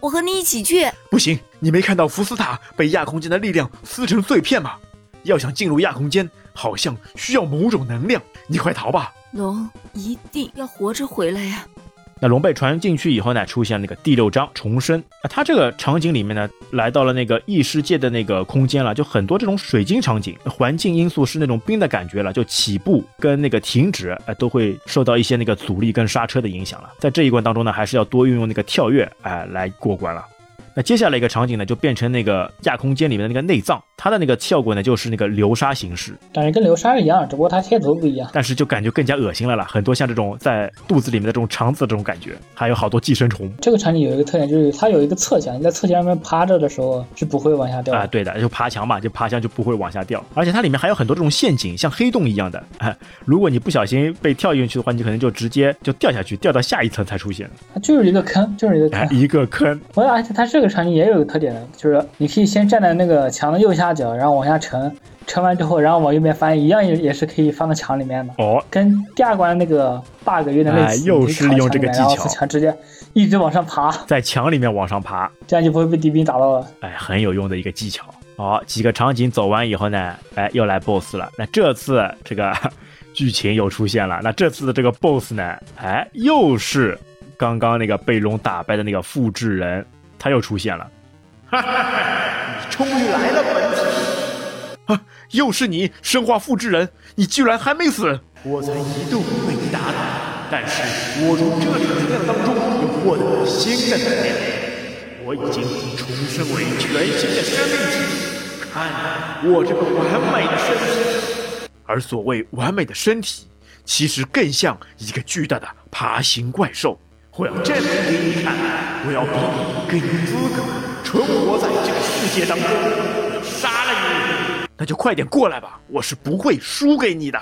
[0.00, 0.90] 我和你一起去。
[1.08, 4.72] 不行，你没看到福斯塔被亚空间的力量撕成碎片吗？
[5.22, 8.20] 要想进入亚空间，好像需要某种能量。
[8.48, 9.12] 你快逃吧。
[9.30, 11.64] 龙一定要活着回来呀。
[12.18, 14.98] 那龙被传进去以后呢，出现那个第六章重生。
[15.20, 26.90] 啊，它这个场景里面呢，来到了那个异世界的那个空间了，就很多这种水晶场景，环境因素是那种冰的感觉了，就起步跟那个停止，哎，都会受到一些那个阻力跟刹车的影响了。
[26.98, 30.24] 在这一关当中呢，还是要多运用那个跳跃，哎，来过关了。
[30.76, 38.28] 那接下来一个场景呢，就变成那个亚空间里面的那个内脏，它的那个效果呢，就是那个流沙形式，感觉跟流沙一样，只不过它贴图不一样。
[38.34, 43.50] 但是就感觉更加恶心了啦，很多像这种在肚子里面的这种肠子这种感觉，还有好多寄生虫。
[43.58, 48.06] 这个场景有一个特点，就是它有一个侧墙，你在侧墙上面趴着的时候是不会往下掉啊。
[48.06, 50.22] 对的，就爬墙嘛，就爬墙就不会往下掉。
[50.34, 57.48] 而且它里面还有很多这种陷阱，像黑洞一样的，哎，如果你不小心被跳进去的话，你可能就直接就掉下去，掉到下一层才出现。
[57.72, 59.80] 它就是一个坑，就是一个坑，一个坑。
[59.94, 61.62] 而且它这个场景也有个特点的。
[61.76, 64.94] 就是你可以先站在那个墙的右下角，然后往下沉，
[65.26, 68.34] 沉完之后，然后往右边翻，一样也也是可以翻到墙里面的。
[68.38, 72.74] 哦，跟第二关那个 bug 有点类似，又是利用这个技巧，墙直接
[73.12, 76.66] 一直往上爬，在墙里面往上爬，这样就不会被敌兵打到了。
[76.80, 78.04] 哎，很有用的一个技巧。
[78.36, 81.30] 好，几个场景走完以后呢，哎，又来 boss 了。
[81.38, 82.52] 那这次这个
[83.14, 84.20] 剧情又出现了。
[84.22, 86.98] 那这次的这个 boss 呢，哎，又是
[87.38, 89.86] 刚刚那个被龙打败的那个复制人，
[90.18, 90.90] 他又出现了。
[91.48, 91.90] 哈哈哈
[92.58, 93.80] 你终于来了，本体！
[94.86, 95.00] 啊，
[95.30, 96.88] 又是你，生化复制人！
[97.14, 98.20] 你居然还没死！
[98.42, 99.98] 我曾一度被你打倒，
[100.50, 100.82] 但是
[101.24, 104.34] 我从这里的能量当中又获得了新的能量，
[105.24, 105.62] 我已经
[105.96, 106.86] 重生为全
[107.18, 107.96] 新的生命体。
[108.72, 108.76] 看，
[109.44, 111.68] 我这个完美的身体！
[111.84, 113.48] 而所谓完美的身体，
[113.84, 116.98] 其实更像一个巨大的爬行怪兽。
[117.36, 118.54] 我要证明给你看，
[119.08, 120.58] 我要比你更有资格
[121.04, 122.66] 存活在这个世界当中。
[123.44, 124.66] 杀了你！
[124.76, 127.40] 那就快点过来吧，我是不会输给你的。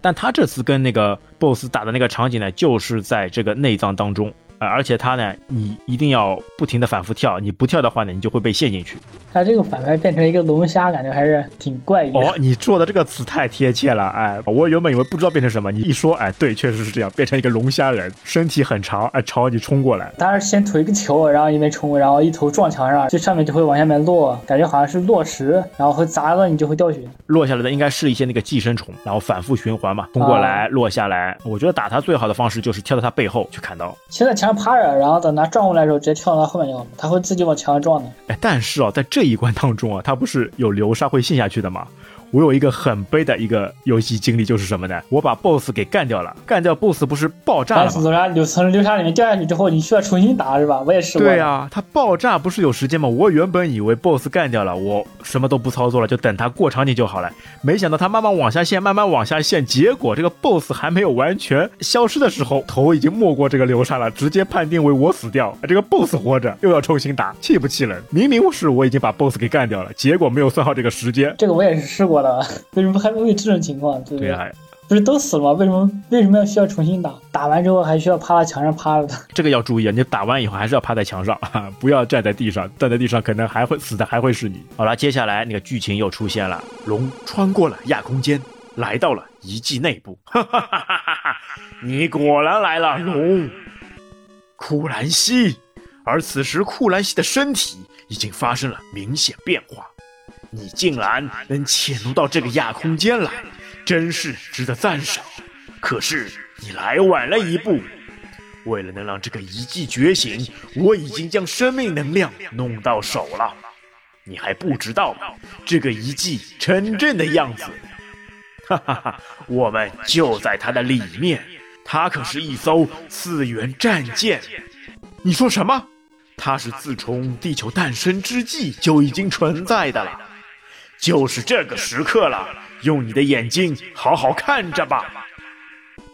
[0.00, 4.32] 但他这次跟那个 BOSS 打的那个场景呢，就是在这个内脏当中。
[4.66, 8.96] 而且它呢，你一定要不停的反复跳，你不跳的话呢，你就会被陷进去。
[9.32, 12.12] 它这个反派变成一个龙虾，感觉还是挺怪异。
[12.12, 20.12] 哦，你做的这个词太贴切了，哎，我原本以为不知道变成什么，你一说，哎，对，确实是这样，变成一个龙虾人，身体很长，哎，朝你冲过来。
[20.18, 27.00] 他是先投一个球，然后一边冲，然后一头撞墙上，这上面就会往下面落，感觉好像是落石，然后会砸到你就会掉血。
[27.26, 31.36] 落下来的应该是一些那个寄生虫，然后反复循环嘛，冲过来落下来。
[31.44, 35.34] 我觉得打他最好的方式就是跳到他背后去砍刀，现在墙趴着，然后等。
[35.34, 36.86] 他转过来的时候，直接跳到他后面就好。
[36.96, 38.08] 他会自己往墙上撞的。
[38.28, 41.86] 哎，但是啊，在这一关当中啊，他不是有流沙会陷下去的吗？
[42.32, 44.98] 我有一个很悲的一个游戏经历，就是什么呢？
[45.10, 47.90] 我把 BOSS 给干掉了，干掉 BOSS 不是爆炸了吗？
[47.90, 50.80] 从流沙流从流沙里面掉下去之后，你需要重新打是吧？
[50.86, 51.18] 我也是。
[51.18, 53.06] 对啊，它爆炸不是有时间吗？
[53.06, 57.30] 我原本以为 BOSS 干掉了，我什么都不操作了，就等它过场景就好了。
[57.60, 68.02] 没想到它慢慢往下陷，慢慢往下陷，结果这个 BOSS 还没有完全消失的时候，头已经没过这个流沙了，直接判定为我死掉，这个 BOSS 活着，又要重新打，气不气人？
[68.08, 71.34] 明明是我已经把 BOSS 给干掉了，结果没有算好这个时间。
[71.36, 72.38] 这个我也是试过的，
[72.74, 72.98] 为什么？
[72.98, 74.52] 还会有这种情况，对不对？
[74.88, 75.52] 不是都死了吗？
[75.52, 77.14] 为什么为什么要需要重新打？
[77.30, 79.14] 打完之后还需要趴在墙上趴着的？
[79.32, 79.92] 这个要注意啊！
[79.94, 81.38] 你打完以后还是要趴在墙上，
[81.80, 82.70] 不要站在地上。
[82.76, 84.62] 站在地上可能还会死的，还会是你。
[84.76, 88.38] 好了，接下来那个剧情又出现了，龙穿过了亚空间，
[88.74, 90.18] 来到了遗迹内部。
[90.24, 91.36] 哈哈哈哈哈！
[91.82, 93.48] 你果然来了，龙
[94.56, 95.56] 库兰西。
[96.04, 99.86] 而此时库兰西的身体已经发生了明显变化。
[100.54, 103.30] 你竟然能潜入到这个亚空间来，
[103.86, 105.24] 真是值得赞赏。
[105.80, 107.80] 可是你来晚了一步。
[108.64, 110.46] 为了能让这个遗迹觉醒，
[110.76, 113.52] 我已经将生命能量弄到手了。
[114.24, 115.16] 你还不知道
[115.64, 117.64] 这个遗迹真正的样子。
[118.68, 121.42] 哈哈哈，我们就在它的里面。
[121.84, 124.40] 它可是一艘次元战舰。
[125.22, 125.88] 你说什么？
[126.36, 130.20] 它是自从地球诞生之际就已经存在的了。
[131.02, 132.46] 就是这个时刻了，
[132.82, 135.04] 用你的眼睛好好看着吧。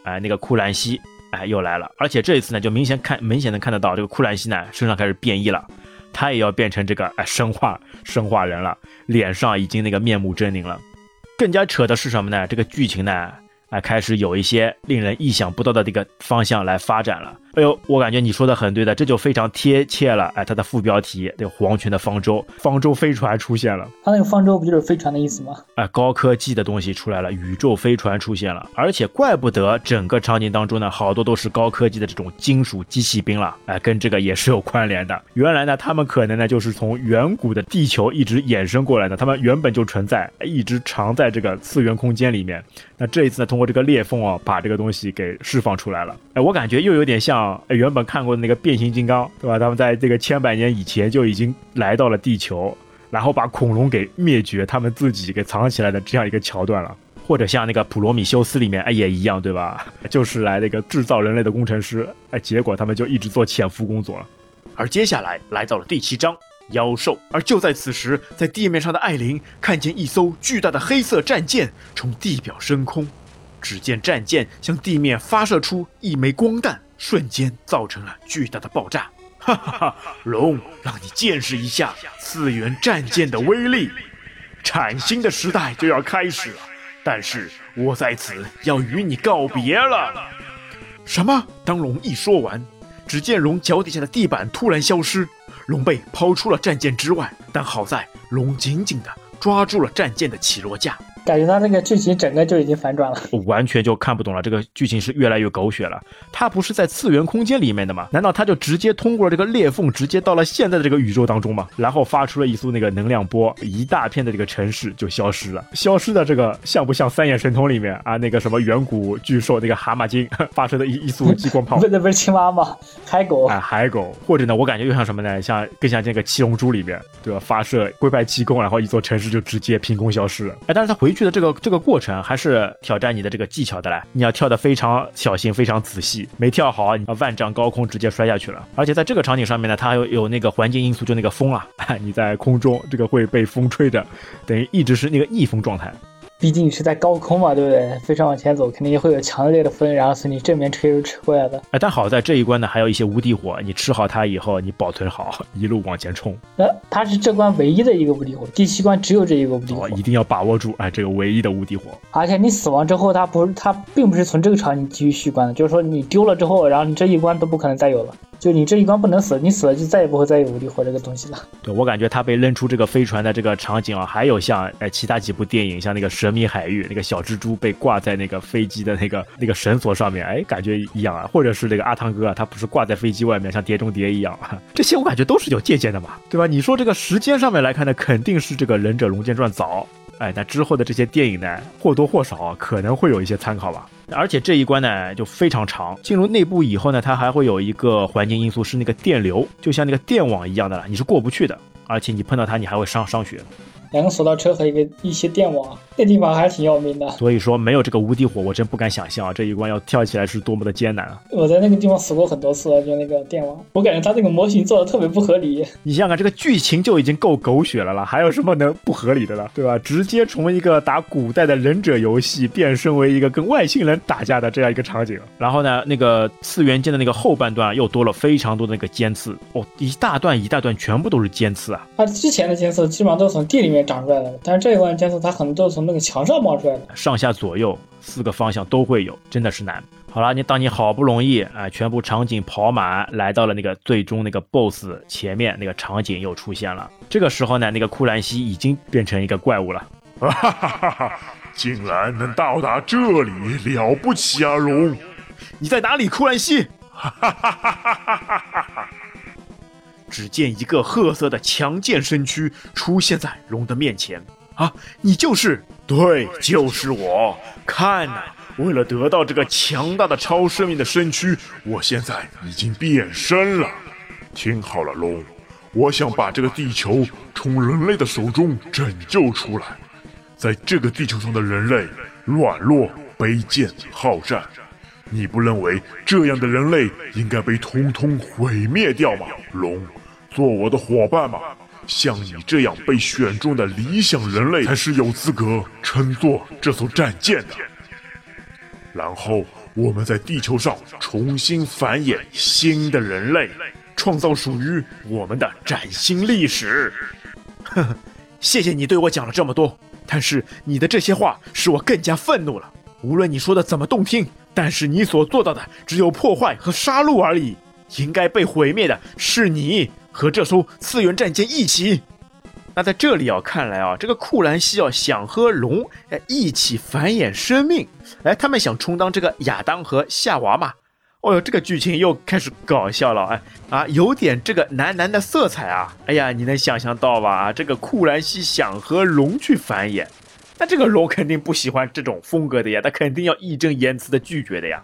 [0.05, 0.99] 哎，那个库兰西，
[1.31, 5.63] 哎，又来了，而且这一次呢，就明显看，明显能看得到，这个库兰西呢，身上开始变异了，
[6.11, 8.75] 他也要变成这个哎生化生化人了，
[9.05, 10.81] 脸上已经那个面目狰狞了。
[11.37, 12.47] 更加扯的是什么呢？
[12.47, 13.31] 这个剧情呢，
[13.69, 17.37] 哎，开始有一些令人意想不到的这个方向来发展了。
[17.59, 20.27] 哎呦，我感觉你说的很对的，这就非常贴切了。
[20.37, 23.85] 哎，它的副标题，这个黄泉的方舟，方舟飞船出现了。
[24.05, 25.57] 它那个方舟不就是飞船的意思吗？
[25.75, 33.57] 哎，高科技的东西出来了，宇宙飞船出现了，而且怪不得整个场景当中呢，好多都是高科技的这种金属机器兵了。
[33.67, 35.21] 哎，跟这个也是有关联的。
[35.35, 42.63] 原来呢，他们可能呢就是从远古的地球一直衍生过来的，他们原本就存在，一直藏在这个次元空间里面。
[42.97, 46.15] 那这一次呢，通过这个裂缝啊，把这个东西给释放出来了。
[46.35, 47.48] 哎，我感觉又有点像。
[47.69, 49.59] 原本看过的那个变形金刚，对吧？
[49.59, 52.77] 他们在这个千百年以前就已经来到了地球，
[53.11, 56.97] 然后把恐龙给灭绝，他们自己给藏起来的这样一个桥段了。
[57.27, 59.87] 或者像那个普罗米修斯里面，哎，也一样，对吧？
[60.09, 64.27] 就是来那个制造人类的工程师，哎，结果他们就一直做潜伏工作了。
[64.75, 66.35] 而接下来来到了第七章
[66.71, 73.07] 妖兽，而就在此时，在地面上的艾琳看见一艘巨大的黑色战舰从地表升空，
[73.61, 76.81] 只见战舰向地面发射出一枚光弹。
[76.99, 79.97] 瞬间造成了巨大的爆炸，哈哈哈！
[80.25, 83.91] 龙，让你见识一下次元战舰的威力。
[84.63, 86.59] 崭新的时代就要开始了，
[87.03, 90.13] 但是我在此要与你告别了。
[91.07, 91.47] 什么？
[91.65, 92.63] 当龙一说完，
[93.07, 95.27] 只见龙脚底下的地板突然消失，
[95.67, 97.33] 龙被抛出了战舰之外。
[97.51, 100.99] 但好在龙紧紧地抓住了战舰的起落架。
[101.29, 103.21] 感觉到那个剧情整个就已经反转了。
[103.31, 106.03] 我完全就看不懂了，这个剧情是越来越狗血了。
[106.33, 108.09] 他不是在次元空间里面的吗？
[108.11, 111.69] 难道他就直接通过了这个裂缝，直接到了现在的这个宇宙当中吗？
[111.77, 115.63] 然后发出了一束那个能量波，一大片的这个城市就消失了。
[115.75, 121.77] 消失的这个像不像三眼神通里面啊那个什么远古巨兽那个蛤蟆精 发射的一一束激光炮？
[121.79, 122.75] 不是不是青蛙吗？
[123.05, 125.43] 海狗啊，海狗，或者呢，我感觉又像什么呢？
[125.43, 127.39] 像更像这个七龙珠里面，对吧？
[127.39, 130.55] 发射龟派气功，然后一座城市就直接凭空消失了。
[130.69, 138.65] 哎，但是他回去的这个这个过程还是挑战你的这个技巧的嘞，你要跳得非常小心、非常仔细，没跳好，你万丈高空直接摔下去了。
[138.77, 141.67] 而且在这个场景上面呢，它还有有那个环境因素，就那个风啊，
[142.01, 144.07] 你在空中这个会被风吹着，
[144.47, 145.93] 等于一直是那个逆风状态。
[146.41, 147.99] 毕竟你是在高空嘛，对不对？
[147.99, 151.61] 飞船往前走，肯定会有强烈的风，然后从你正面吹吹过来的。
[151.73, 156.33] 哎，但好在这一关呢，还有一些无敌火，你吃好它以后，你保存好， 一路往前冲。
[156.57, 161.87] 呃，它是这关唯一的一个无敌火，第七关只有这一个无敌火，一定要把握住哎，这个唯一的无敌火。
[162.13, 168.15] 而且你死亡之后，它不是它并不是从这个场景继续续关的，就是说你丢了之后，然后你这一关都不可能再有了。
[168.39, 171.39] 就你这一关不能死，你死了就再也不会再有无敌火这个东西了。
[171.61, 181.29] 对我感觉他被扔出这个飞船的这个场景啊，还有像哎其他几部电影，像那个《神秘海域》，那个小蜘蛛被挂在那个飞机的那个那个绳索上面，哎，感觉一样啊。
[181.33, 184.39] 或者是那个阿汤哥啊，他不是挂在飞机外面，像碟中谍一样，
[184.73, 186.47] 这些我感觉都是有借鉴的嘛，对吧？
[186.47, 189.87] 你说这个时间上面来看呢，肯定是这个《忍者龙剑传》早。
[190.19, 193.89] 哎，那之后的这些电影呢，或多或少可能会有一些参考吧。
[194.11, 201.59] 而且这一关呢就非常长，进入内部以后呢，它还会有一个环境因素，是那个电流，就像那个电网一样的了，你是过不去的。
[201.87, 203.41] 而且你碰到它，你还会伤伤血。
[203.93, 207.09] 两个索道车和一个一些电网，那地方还是挺要命的。
[207.13, 211.21] 所以说没有这个无敌火，我真不敢想象啊，这一关要跳起来是多么的艰难啊！
[211.31, 215.65] 我在那个地方死过很多次，就那个电网，我感觉他这个模型做的特别不合理。
[215.83, 219.51] 你想想看，这个剧情就已经够狗血了了，还有什么能不合理的了？
[219.55, 219.79] 对吧？
[219.79, 225.19] 直接从一个打古代的忍者游戏变身为一个跟外星人打架的这样一个场景。
[225.39, 231.87] 然后呢，那个次元间的那个后半段又多了非常多的那个尖刺哦，一大段一大段全部都是尖刺啊！
[231.97, 234.59] 它之前的尖刺基本上都是从地里面长出来的，但是。
[234.59, 239.83] 这一关监测，它很多都是从那个墙上冒出来的，上下左右四个方向都会有，真的是难。
[240.11, 246.91] 好了，你当你好不容易啊，全部场景跑满，来到了那个最终那个 BOSS 前面，那个场景又出现了。
[247.09, 249.87] 这个时候呢，那个库兰西已经变成一个怪物了。
[250.19, 251.13] 哈哈哈哈！
[251.55, 254.97] 竟然能到达这里，了不起啊，龙！
[255.61, 256.67] 你在哪里，库兰西？
[256.91, 257.73] 哈哈哈哈
[258.27, 258.68] 哈哈！
[260.11, 264.23] 只见一个褐色的强健身躯出现在龙的面前。
[264.55, 267.39] 啊，你就是对，就是我。
[267.65, 268.23] 看呐，
[268.57, 273.69] 为了得到这个强大的超生命的身躯，我现在已经变身了。
[274.35, 275.23] 听好了，龙，
[275.73, 279.67] 我想把这个地球从人类的手中拯救出来。
[280.37, 281.87] 在这个地球上的人类
[282.25, 284.43] 软弱、卑贱、好战，
[285.11, 289.27] 你不认为这样的人类应该被通通毁灭掉吗？
[289.53, 289.81] 龙，
[290.39, 291.41] 做我的伙伴吧。
[291.89, 297.57] 像你这样被选中的理想人类，才是有资格乘坐这艘战舰的。
[298.93, 303.51] 然后，我们在地球上重新繁衍新的人类，
[303.97, 306.93] 创造属于我们的崭新历史。
[307.65, 307.97] 呵呵，
[308.39, 309.77] 谢谢你对我讲了这么多，
[310.07, 312.73] 但是你的这些话使我更加愤怒了。
[313.03, 314.25] 无论你说的怎么动听，
[314.55, 317.57] 但是你所做到的只有破坏和杀戮而已。
[317.97, 319.91] 应该被毁灭的是你。
[320.11, 322.03] 和这艘次元战舰一起，
[322.75, 327.87] 那在这里啊，看来啊，这个库兰西啊想和龙哎一起繁衍生命，
[328.23, 330.73] 哎，他们想充当这个亚当和夏娃嘛？
[331.21, 335.93] 哦哟，这个剧情又开始搞笑了，哎啊，有点这个男男的色彩啊！
[336.07, 337.53] 哎呀，你能想象到吧？
[337.53, 340.07] 这个库兰西想和龙去繁衍，
[340.59, 344.81] 那这个龙肯定不喜欢这种风格的呀，他肯定要义正言辞的拒绝的呀。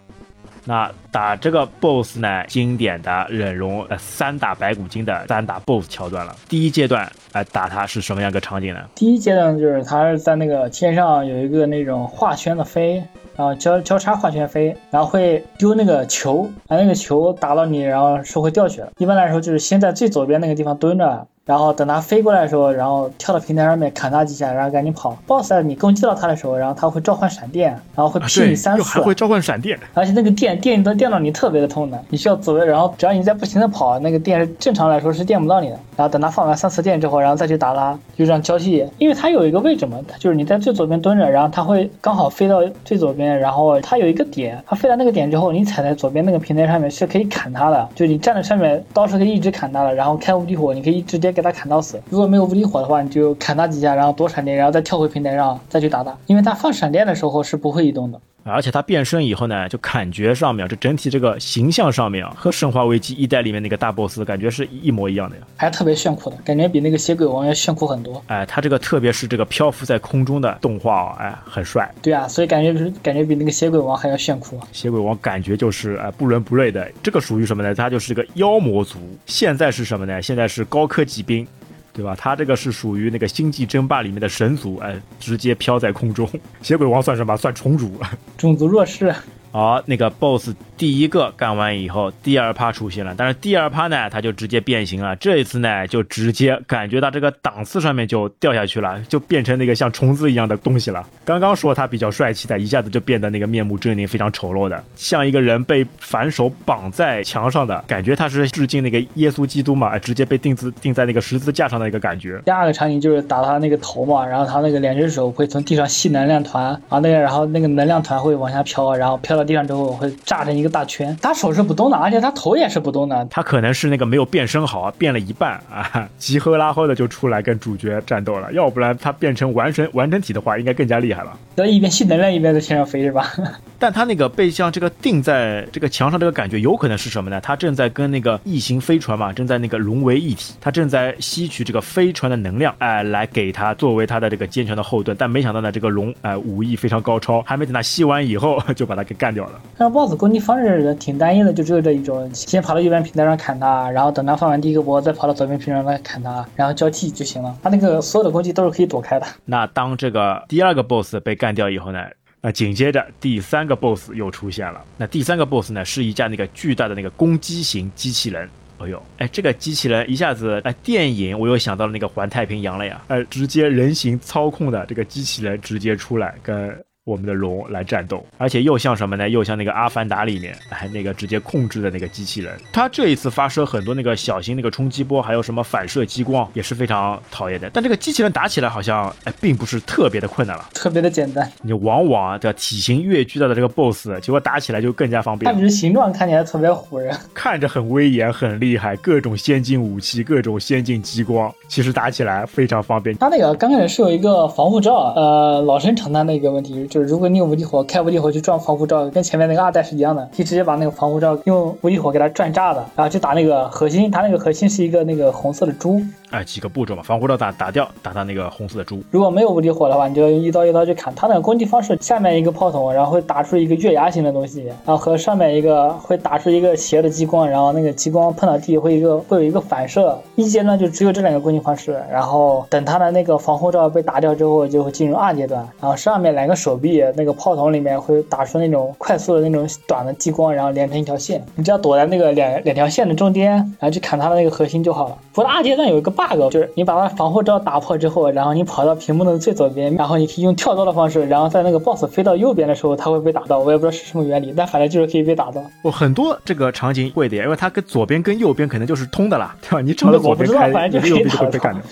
[0.65, 2.43] 那打这个 BOSS 呢？
[2.47, 6.35] 经典的忍龙三打白骨精的三打 BOSS 桥段了。
[6.49, 8.79] 第一阶段哎打它是什么样一个场景呢？
[8.95, 12.95] 第一阶段就是它是在那个天上有一个那种画圈的飞，
[13.35, 18.91] 然后交交叉画圈飞，然后会丢那个球，把那个球打到你，然后是会掉血的。
[18.97, 21.27] 一般来说就是先在最左边那个地方蹲着。
[21.45, 25.15] 然后等它飞过来的时候，然后跳到平台上面砍它几下，然后赶紧跑。
[25.27, 35.77] BOSS 你攻击到它的时候，然后它会召唤闪电，然后会劈你三次，还会召唤闪电，而且那个电电都电到你特别的痛的，你需要左右，然后只要你在不停的跑，那个电正常来说是电不到你的。
[35.95, 38.85] 然后等它放完三次电之后，然后再去打它，就这样交替。
[38.97, 52.01] 因为它有一个位置嘛，就是你在最左边蹲着，然后它会刚好飞到最左边，然后它有一个点，它飞到那个点之后，你踩在左边那个平台上面是可以砍它的，就你站在上面刀是可以一直砍它的，然后开无敌火，你可以直接给他砍到死。
[52.09, 58.19] 如果没有无敌火的话，你就砍他几下，然后躲闪电，然后再跳回平台上再去打他，因为他放闪电的时候是不会移动的。
[58.47, 68.23] 而且他变身以后呢，就感觉上面，就整体这个形象上面啊，和《生化危机一代》里面那个大 boss 感觉是一模一样的呀，还特别炫酷的感觉，比那个血鬼王要炫酷很多。
[68.27, 71.91] 哎，他这个特别是这个漂浮在空中的动画啊，哎，很帅。
[72.03, 72.71] 对啊，所以感觉
[73.01, 74.59] 感觉比那个血鬼王还要炫酷。
[74.71, 77.73] 血鬼王感觉就是哎不伦不类的，这个属于什么呢？
[77.73, 78.99] 他就是个妖魔族。
[79.25, 80.21] 现在是什么呢？
[80.21, 81.47] 现在是高科技兵。
[81.95, 82.13] 对吧？
[82.15, 86.29] 他这个是属于那个星际争霸里面的神族，哎，直接飘在空中。
[86.61, 87.35] 血鬼王算什么？
[87.37, 87.97] 算虫族，
[88.37, 89.15] 种族弱势。
[89.51, 95.15] 好，那个 boss 第一个干完以后，第二趴出现了，但是第二趴呢，他就直接变形了。
[95.15, 101.07] 这一次呢，就直接感觉到这个档次上面就掉下去了，就变成那个像虫子一样的东西了。
[101.23, 108.13] 刚刚说他比较帅气的，一下子就变得那个面目狰狞、非常丑陋的，像一个人被反手绑在墙上的感觉。
[108.13, 112.41] 他是致敬那个耶稣基督嘛，直接被钉子钉在那个十字架上的一个感觉。
[112.43, 120.11] 第二个场景就是打他那个头嘛，然后他那个两只手会从地上吸能量团，然后那个然后那个能量团会往下飘，然后飘到地上之后会。
[120.25, 123.25] 炸成一个大圈，他手是不动的，而且他头也是不动的。
[123.29, 128.51] 他可能是那个没有变身好，变了一半啊， 急呵拉呵的就出来跟主角战斗了。
[128.51, 131.37] 要不然他变成完全完整体的话，应该更加厉害了。
[131.55, 133.31] 要一边吸能量一边在天上飞是吧？
[133.79, 137.39] 但他那个被像这个钉在这个墙上这个感觉，有可能是什么呢？
[137.41, 145.15] 他正在跟那个异形飞船嘛，正在那个融为一体，他正在吸取这个飞船的能量，哎，来给他作为他的这个坚强的后盾。
[145.17, 149.59] 但没想到呢，这个龙哎武艺非常高超，还没等他吸完以后， 就把他给干掉了。
[149.77, 157.53] 那 BOSS 攻击方式挺单一的，就只有这一种：先跑到右边平台上砍他，然后等他放完第一个波，再跑到左边平台上来砍他，然后交替就行了。
[157.61, 159.27] 他那个所有的攻击都是可以躲开的。
[159.43, 161.99] 那当这个第二个 BOSS 被干掉以后呢？
[162.41, 164.79] 那紧接着第三个 boss 又出现了。
[164.97, 168.47] 那第三个 boss 呢，是一架那个巨大的那个攻击型机器人。
[168.77, 173.01] 哎呦，哎，这个机器人一下子，哎，电影我又想到了那个环太平洋了呀。
[173.07, 176.84] 呃，直接人形操控的这个机器人直接出来跟。
[177.05, 179.29] 我们的龙来战斗，而且又像什么呢？
[179.29, 182.59] 又像那个《阿凡达》里面，哎，那个直接控制的那个机器人。
[182.73, 187.69] 它这一次发射很多那个小型那个冲击波，还有什么反射激光，也是非常讨厌的。
[187.71, 191.47] 但这个机器人打起来好像，哎，并不是特别的困难了，特别的简单。
[191.61, 195.53] 你往往的体型越巨大的这个 BOSS，结果打起来就更加方便。
[195.53, 203.15] 它只是形状看起来特别唬人，看着很威严、很厉害，各种先进武器、各种先进激光，其实打起来非常方便。
[203.17, 207.83] 它那个刚开始是有一个防护罩，呃，老生常谈的一个问题，就是如果你有无敌火。
[207.83, 214.09] 开无敌火去撞防护罩，跟前面那个二代是一样的，可以直接把那个防护罩用无敌火给它转炸的，然后去打那个核心。
[214.09, 216.01] 它那个核心是一个那个红色的珠。
[216.31, 219.03] 哎，几个步骤嘛，防护罩打打掉，打到那个红色的猪。
[219.11, 221.13] 如果没有无敌火的话，你就要用一刀一刀去砍。
[221.13, 230.17] 它那个攻击方式，下面一个炮筒，然后会打出一个月牙形的东西，然后和上面一个会打出一个斜的激光，然后那个激光碰到地会一个会有一个反射。
[230.35, 235.61] 一阶段就只有这两个攻击方式，然后等它的那个防护罩被打掉之后，就会进入二阶段。
[235.81, 237.65] 然后上面两个手臂那个炮筒。
[237.75, 241.43] 里面会打出那种快速的那种短的激光，然后连成一条线。
[241.55, 245.17] 你只要躲在那个两两条线的中间，然后去砍它的那个核心就好了。
[245.33, 253.59] 不过二阶段有一个 bug，就是你把它防护罩打破之后，然后你跑到屏幕的最左边，然后你可以用跳刀的方式，然后在那个 boss 飞到右边的时候，它会被打到。
[253.59, 255.61] 我也不知道是什么原理，但反正就是可以被打到。
[255.81, 259.81] 我很多这个场景会的，因为它跟左边跟右边可能就是通的啦，对吧？
[259.81, 261.83] 你朝着左边开，你的右边就会被干掉。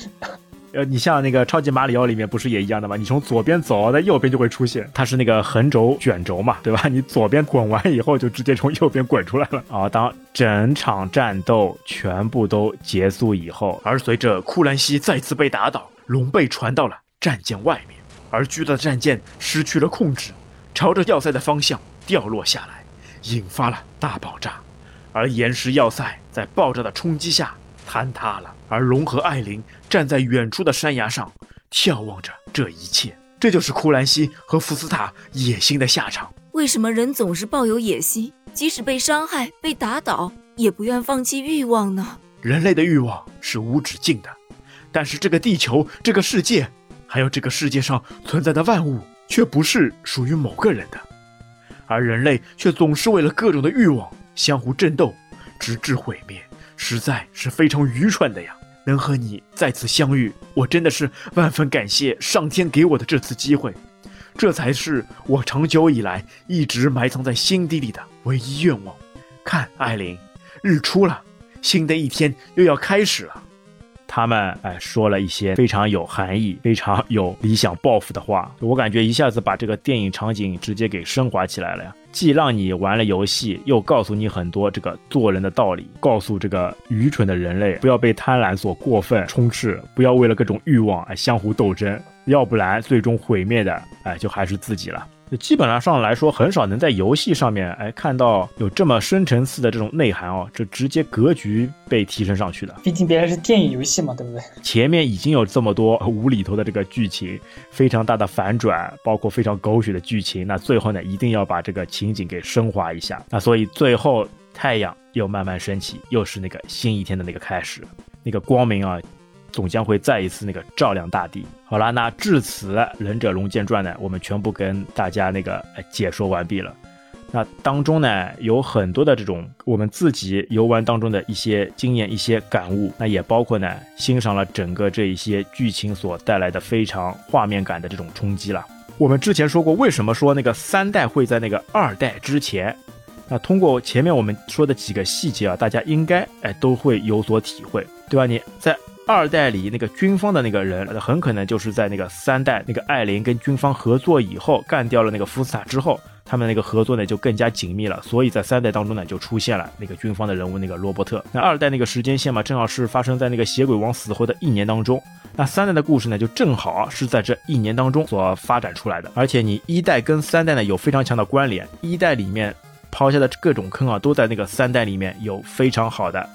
[0.73, 2.95] 呃，你像那个超级马里奥里面不是也一样的吗？
[2.95, 6.87] 你从左边走，在右边就会出现，它是那个横轴卷轴嘛，对吧？
[6.87, 9.87] 你左边滚完以后，就直接从右边滚出来了啊！
[9.93, 17.99] 当整场战斗全部都结束以后，而随着库兰西再次被打倒，龙被传到了战舰外面，
[18.31, 20.31] 而巨大的战舰失去了控制，
[20.73, 22.83] 朝着要塞的方向掉落下来，
[23.31, 24.53] 引发了大爆炸，
[25.11, 27.53] 而岩石要塞在爆炸的冲击下
[27.89, 28.53] 坍塌了。
[28.69, 31.31] 而龙和艾琳站在远处的山崖上，
[31.71, 33.17] 眺望着这一切。
[33.39, 36.33] 这就是库兰西和福斯塔野心的下场。
[36.53, 42.19] 为什么人总是抱有野心，即使被伤害、被打倒，也不愿放弃欲望呢？
[42.41, 44.29] 人类的欲望是无止境的，
[44.91, 46.69] 但是这个地球、这个世界，
[47.07, 50.99] 还有这个世界上存在的万物，却不是属于某个人的。
[51.87, 55.13] 而人类却总是为了各种的欲望相互争斗，
[55.57, 56.42] 直至毁灭，
[56.75, 58.55] 实在是非常愚蠢的呀。
[58.85, 63.73] 能和你再次相遇，我真的是万分感谢上天给我的这次机会，
[64.37, 68.93] 这才是我长久以来一直埋藏在心底里的唯一愿望。
[69.45, 70.17] 看，艾琳，
[70.61, 71.21] 日出了，
[71.61, 73.42] 新的一天又要开始了。
[74.15, 81.95] 他们哎说了一些非常有含义、非常有理想抱负的话，我感觉一下子把这个电影场景直接给升华起来了呀。
[82.11, 95.07] 既让你玩了游戏，又告诉你很多这个做人的道理，告诉这个愚蠢的人类不要被贪婪所过分充斥，不要为了各种欲望哎相互斗争，要不然最终毁灭的哎就还是自己了。
[95.37, 102.75] 基本上上来说，很少能在游戏上面哎看到有这么深层次的这种内涵哦，就直接格局被提升上去的。
[102.83, 104.41] 毕竟别人是电影游戏嘛，对不对？
[104.61, 107.39] 前面已经有这么多无厘头的这个剧情，
[107.71, 113.23] 非常大的反转，包括非常狗血的剧情，那最后呢，一定要把这个情景给升华一下。
[113.29, 117.81] 那所以最后太阳又慢慢升起，又是那个新一天的那个开始，
[118.23, 118.99] 那个光明啊。
[119.53, 121.45] 总将会再一次那个照亮大地。
[121.63, 126.75] 好了，那至此《忍者龙剑传》呢，我们全部跟大家那个解说完毕了。
[127.31, 132.93] 那当中呢，有很多的这种我们自己游玩当中的一些经验、一些感悟。
[132.95, 138.63] 那也包括呢，欣赏了整个这一些剧情所带来的非常画面感的这种冲击了。
[138.99, 142.75] 我们之前说过，为什么说那个三代会在那个二代之前？
[143.27, 148.27] 那通过前面我们说的几个细节啊，大家应该哎都会有所体会，对吧？
[148.27, 148.77] 你在。
[149.05, 158.01] 二代里那个军方的那个人，很可能就是在那个三代那个艾琳跟军方合作以后，干掉了那个福斯塔之后，他们那个合作呢就更加紧密了。
[158.01, 161.23] 所以在三代当中呢，就出现了那个军方的人物那个罗伯特。
[161.33, 165.01] 那二代那个时间线嘛，正好是发生在那个血鬼王死后的一年当中。
[165.35, 169.11] 那三代的故事呢，就正好是在这一年当中所发展出来的。
[169.15, 172.55] 而且你一代跟三代呢有非常强的关联，一代里面
[172.89, 176.25] 抛下的各种坑啊，都在那个三代里面有非常好的。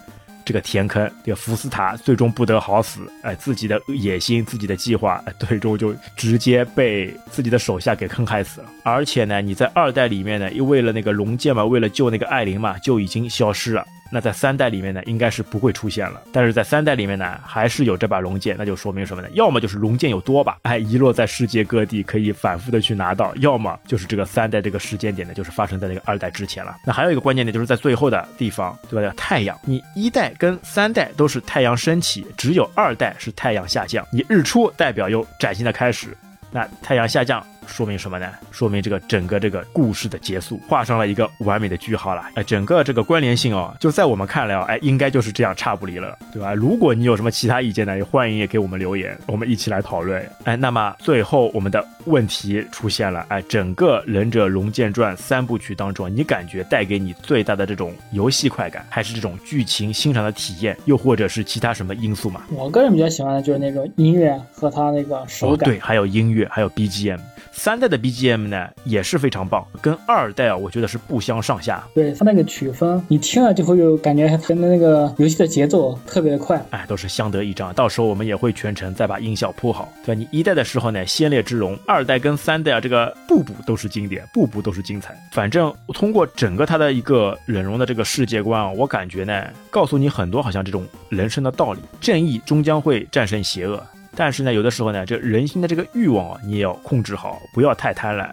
[0.49, 8.71] 这个填坑，这个福斯塔最终不得好死，哎，自己的野心、自己的计划，最终就直接被自己的手下给坑害死了。
[8.83, 13.85] 而且呢，你在二代里面呢，又为了那个龙剑嘛，为了救那个艾琳嘛，就已经消失了。
[14.11, 16.23] 那在三代里面呢，应该是不会出现了。
[16.33, 19.29] 但是在三代里面呢，还是有这把龙剑，那就说明什么呢？
[19.35, 26.77] 要么就是龙剑有多把， 哎，遗落在世界各地，可以反复的去拿到；要么就是这个三代这个时间点呢，就是发生在那个二代之前了。
[26.87, 29.13] 那还有一个关键点，就是在最后的地方，对吧？
[29.17, 34.07] 太阳，你一代跟三代都是太阳升起，只有二代是太阳下降。
[34.11, 36.17] 你日出代表有崭新的开始，
[36.51, 37.45] 那太阳下降。
[37.69, 38.27] 说明什么呢？
[38.51, 42.25] 说明这个整个这个故事的结束，画上了一个完美的句号了。
[42.35, 46.55] 哎，整个这个关联性哦，就在我们看来哦，哎，应该就是这样差不离了，对吧？
[46.55, 50.27] 如果你有什么其他意见呢，也欢迎也给我们留言，我们一起来讨论。
[50.45, 62.43] 哎，那么最后我们的问题出现了，哎，整个《忍者龙剑传》三部曲当中，你感觉带给你最大的这种游戏快感，还是这种剧情欣赏的体验，又或者是其他什么因素嘛？
[62.51, 67.19] 我个人比较喜欢的就是那种音乐和它那个手感，对，还有音乐，还有 BGM。
[67.59, 71.85] 三代的 BGM 呢也是非常棒，跟二代啊，我觉得是不相上下。
[71.93, 77.75] 对它那个曲风，你听了就会有感觉，跟那个游戏的节奏特别的快，哎，都是相得益彰。
[77.75, 80.19] 到时候我们也会全程再把音效铺好，对吧？
[80.19, 85.21] 你一代的时候呢，先烈之荣；二代跟三代啊，这个步步都是经典，步步都是精彩。
[85.33, 93.85] 反正通过整个它的一个忍容的这个世界观啊，我感觉呢，告诉你很多好像这种人生的道理，正义终将会战胜邪恶。
[94.19, 98.29] 但是呢，有的时候呢，这人心的这个欲望啊，你也要控制好，不要太贪婪，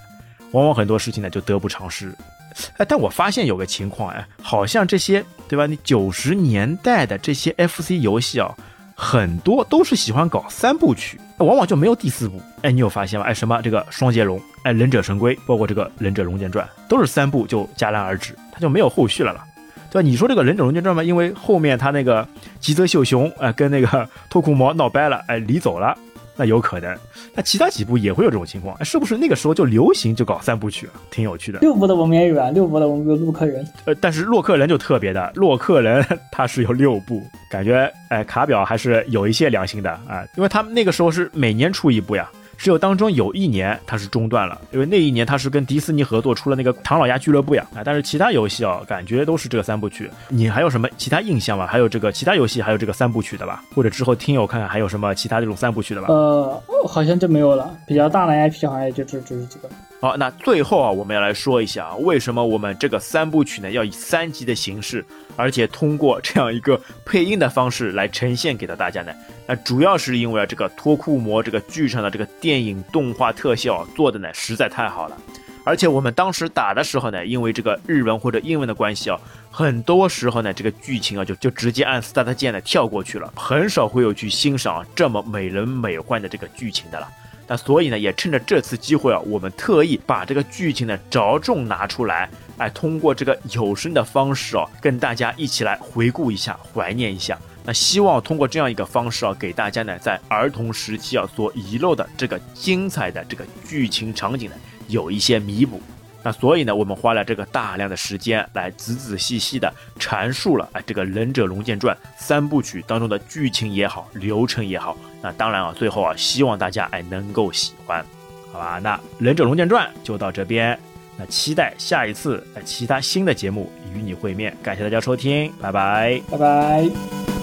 [0.50, 2.12] 往往很多事情呢就得不偿失。
[2.78, 5.68] 哎，但我发现有个情况，哎，好像这些对吧？
[5.68, 8.52] 你九十年代的这些 FC 游戏啊，
[8.96, 12.42] 很多都是喜欢搞三部曲，往往就没有第四部。
[12.64, 13.28] 哎，你有发现吗？
[13.28, 19.46] 哎，什么这个双截龙，哎，忍者神龟，包括这个忍者龙剑传，都是三部就戛然而止，它就没有后续了了。
[19.96, 20.10] 对吧？
[20.10, 22.28] 你说这个忍者龙剑传嘛，因为后面他那个
[22.60, 25.98] 吉泽秀雄哎跟那个托库摩闹掰了，哎离走了，
[26.36, 26.94] 那有可能。
[27.34, 30.90] 那其他几部也会有这种情况，是不是那个时候就流行就搞三部曲？
[31.10, 31.60] 挺有趣的。
[31.60, 33.66] 六部的我们也有啊，六部的我们有洛克人。
[33.86, 42.30] 呃，但是洛克人就特别的， 洛克人 他是有六部，感觉哎卡表还是有一些良心的啊，因为他们那个时候是每年出一部呀。
[42.58, 47.82] 只有当中有一年它是中断了，因为那一年它是跟迪士尼合作出了那个唐老鸭俱乐部呀啊！
[47.84, 50.10] 但是其他游戏啊，感觉都是这个三部曲。
[50.30, 51.68] 你还有什么其他印象吗？
[51.68, 53.64] 还有这个其他游戏还有这个三部曲的吧？
[53.74, 56.08] 或者之后听友看看还有什么其他这种三部曲的吧？
[56.10, 57.76] 呃，好像就没有了。
[57.88, 59.70] 比较大的 IP 好像也就这这个。
[60.06, 65.04] 好，那最后啊，我们要来说一下啊为什么我们这个三部曲呢要以三集的形式，
[65.36, 69.12] 而且通过这样一个配音的方式来呈现给到大家呢？
[69.48, 75.18] 那主要是因为啊，这个托库摩这个剧上的这个电影动画特效做的呢实在太好了，
[75.64, 87.08] 而且我们当时打的时候呢，因为这个日文或者英文的关系啊，很多时候呢这个剧情啊就就直接按 Start 键呢跳过去了，很少会有去欣赏这么美轮美奂的这个剧情的了。
[87.48, 97.38] 那所以呢，也趁着这次机会啊，我们特意把这个剧情呢着重拿出来，哎，通过这个有声的方式哦，跟大家一起来回顾一下，怀念一下。
[97.64, 104.56] 那希望通过这样一个方式啊，给大家呢在儿童时期啊所遗漏的这个精彩的这个剧情场景呢
[104.88, 105.82] 有一些弥补。
[106.26, 114.98] 那所以呢，我们花了这个大量的时间来仔仔细细的阐述了哎这个《忍者龙剑传》三部曲当中的剧情也好，流程也好。
[115.22, 118.04] 那当然啊，最后啊，希望大家哎能够喜欢，
[118.52, 118.80] 好吧？
[118.82, 120.76] 那《忍者龙剑传》就到这边，
[121.16, 124.58] 那期待下一次哎其他新的节目与你会面。
[124.64, 127.35] 感谢大家收听，拜拜，拜拜。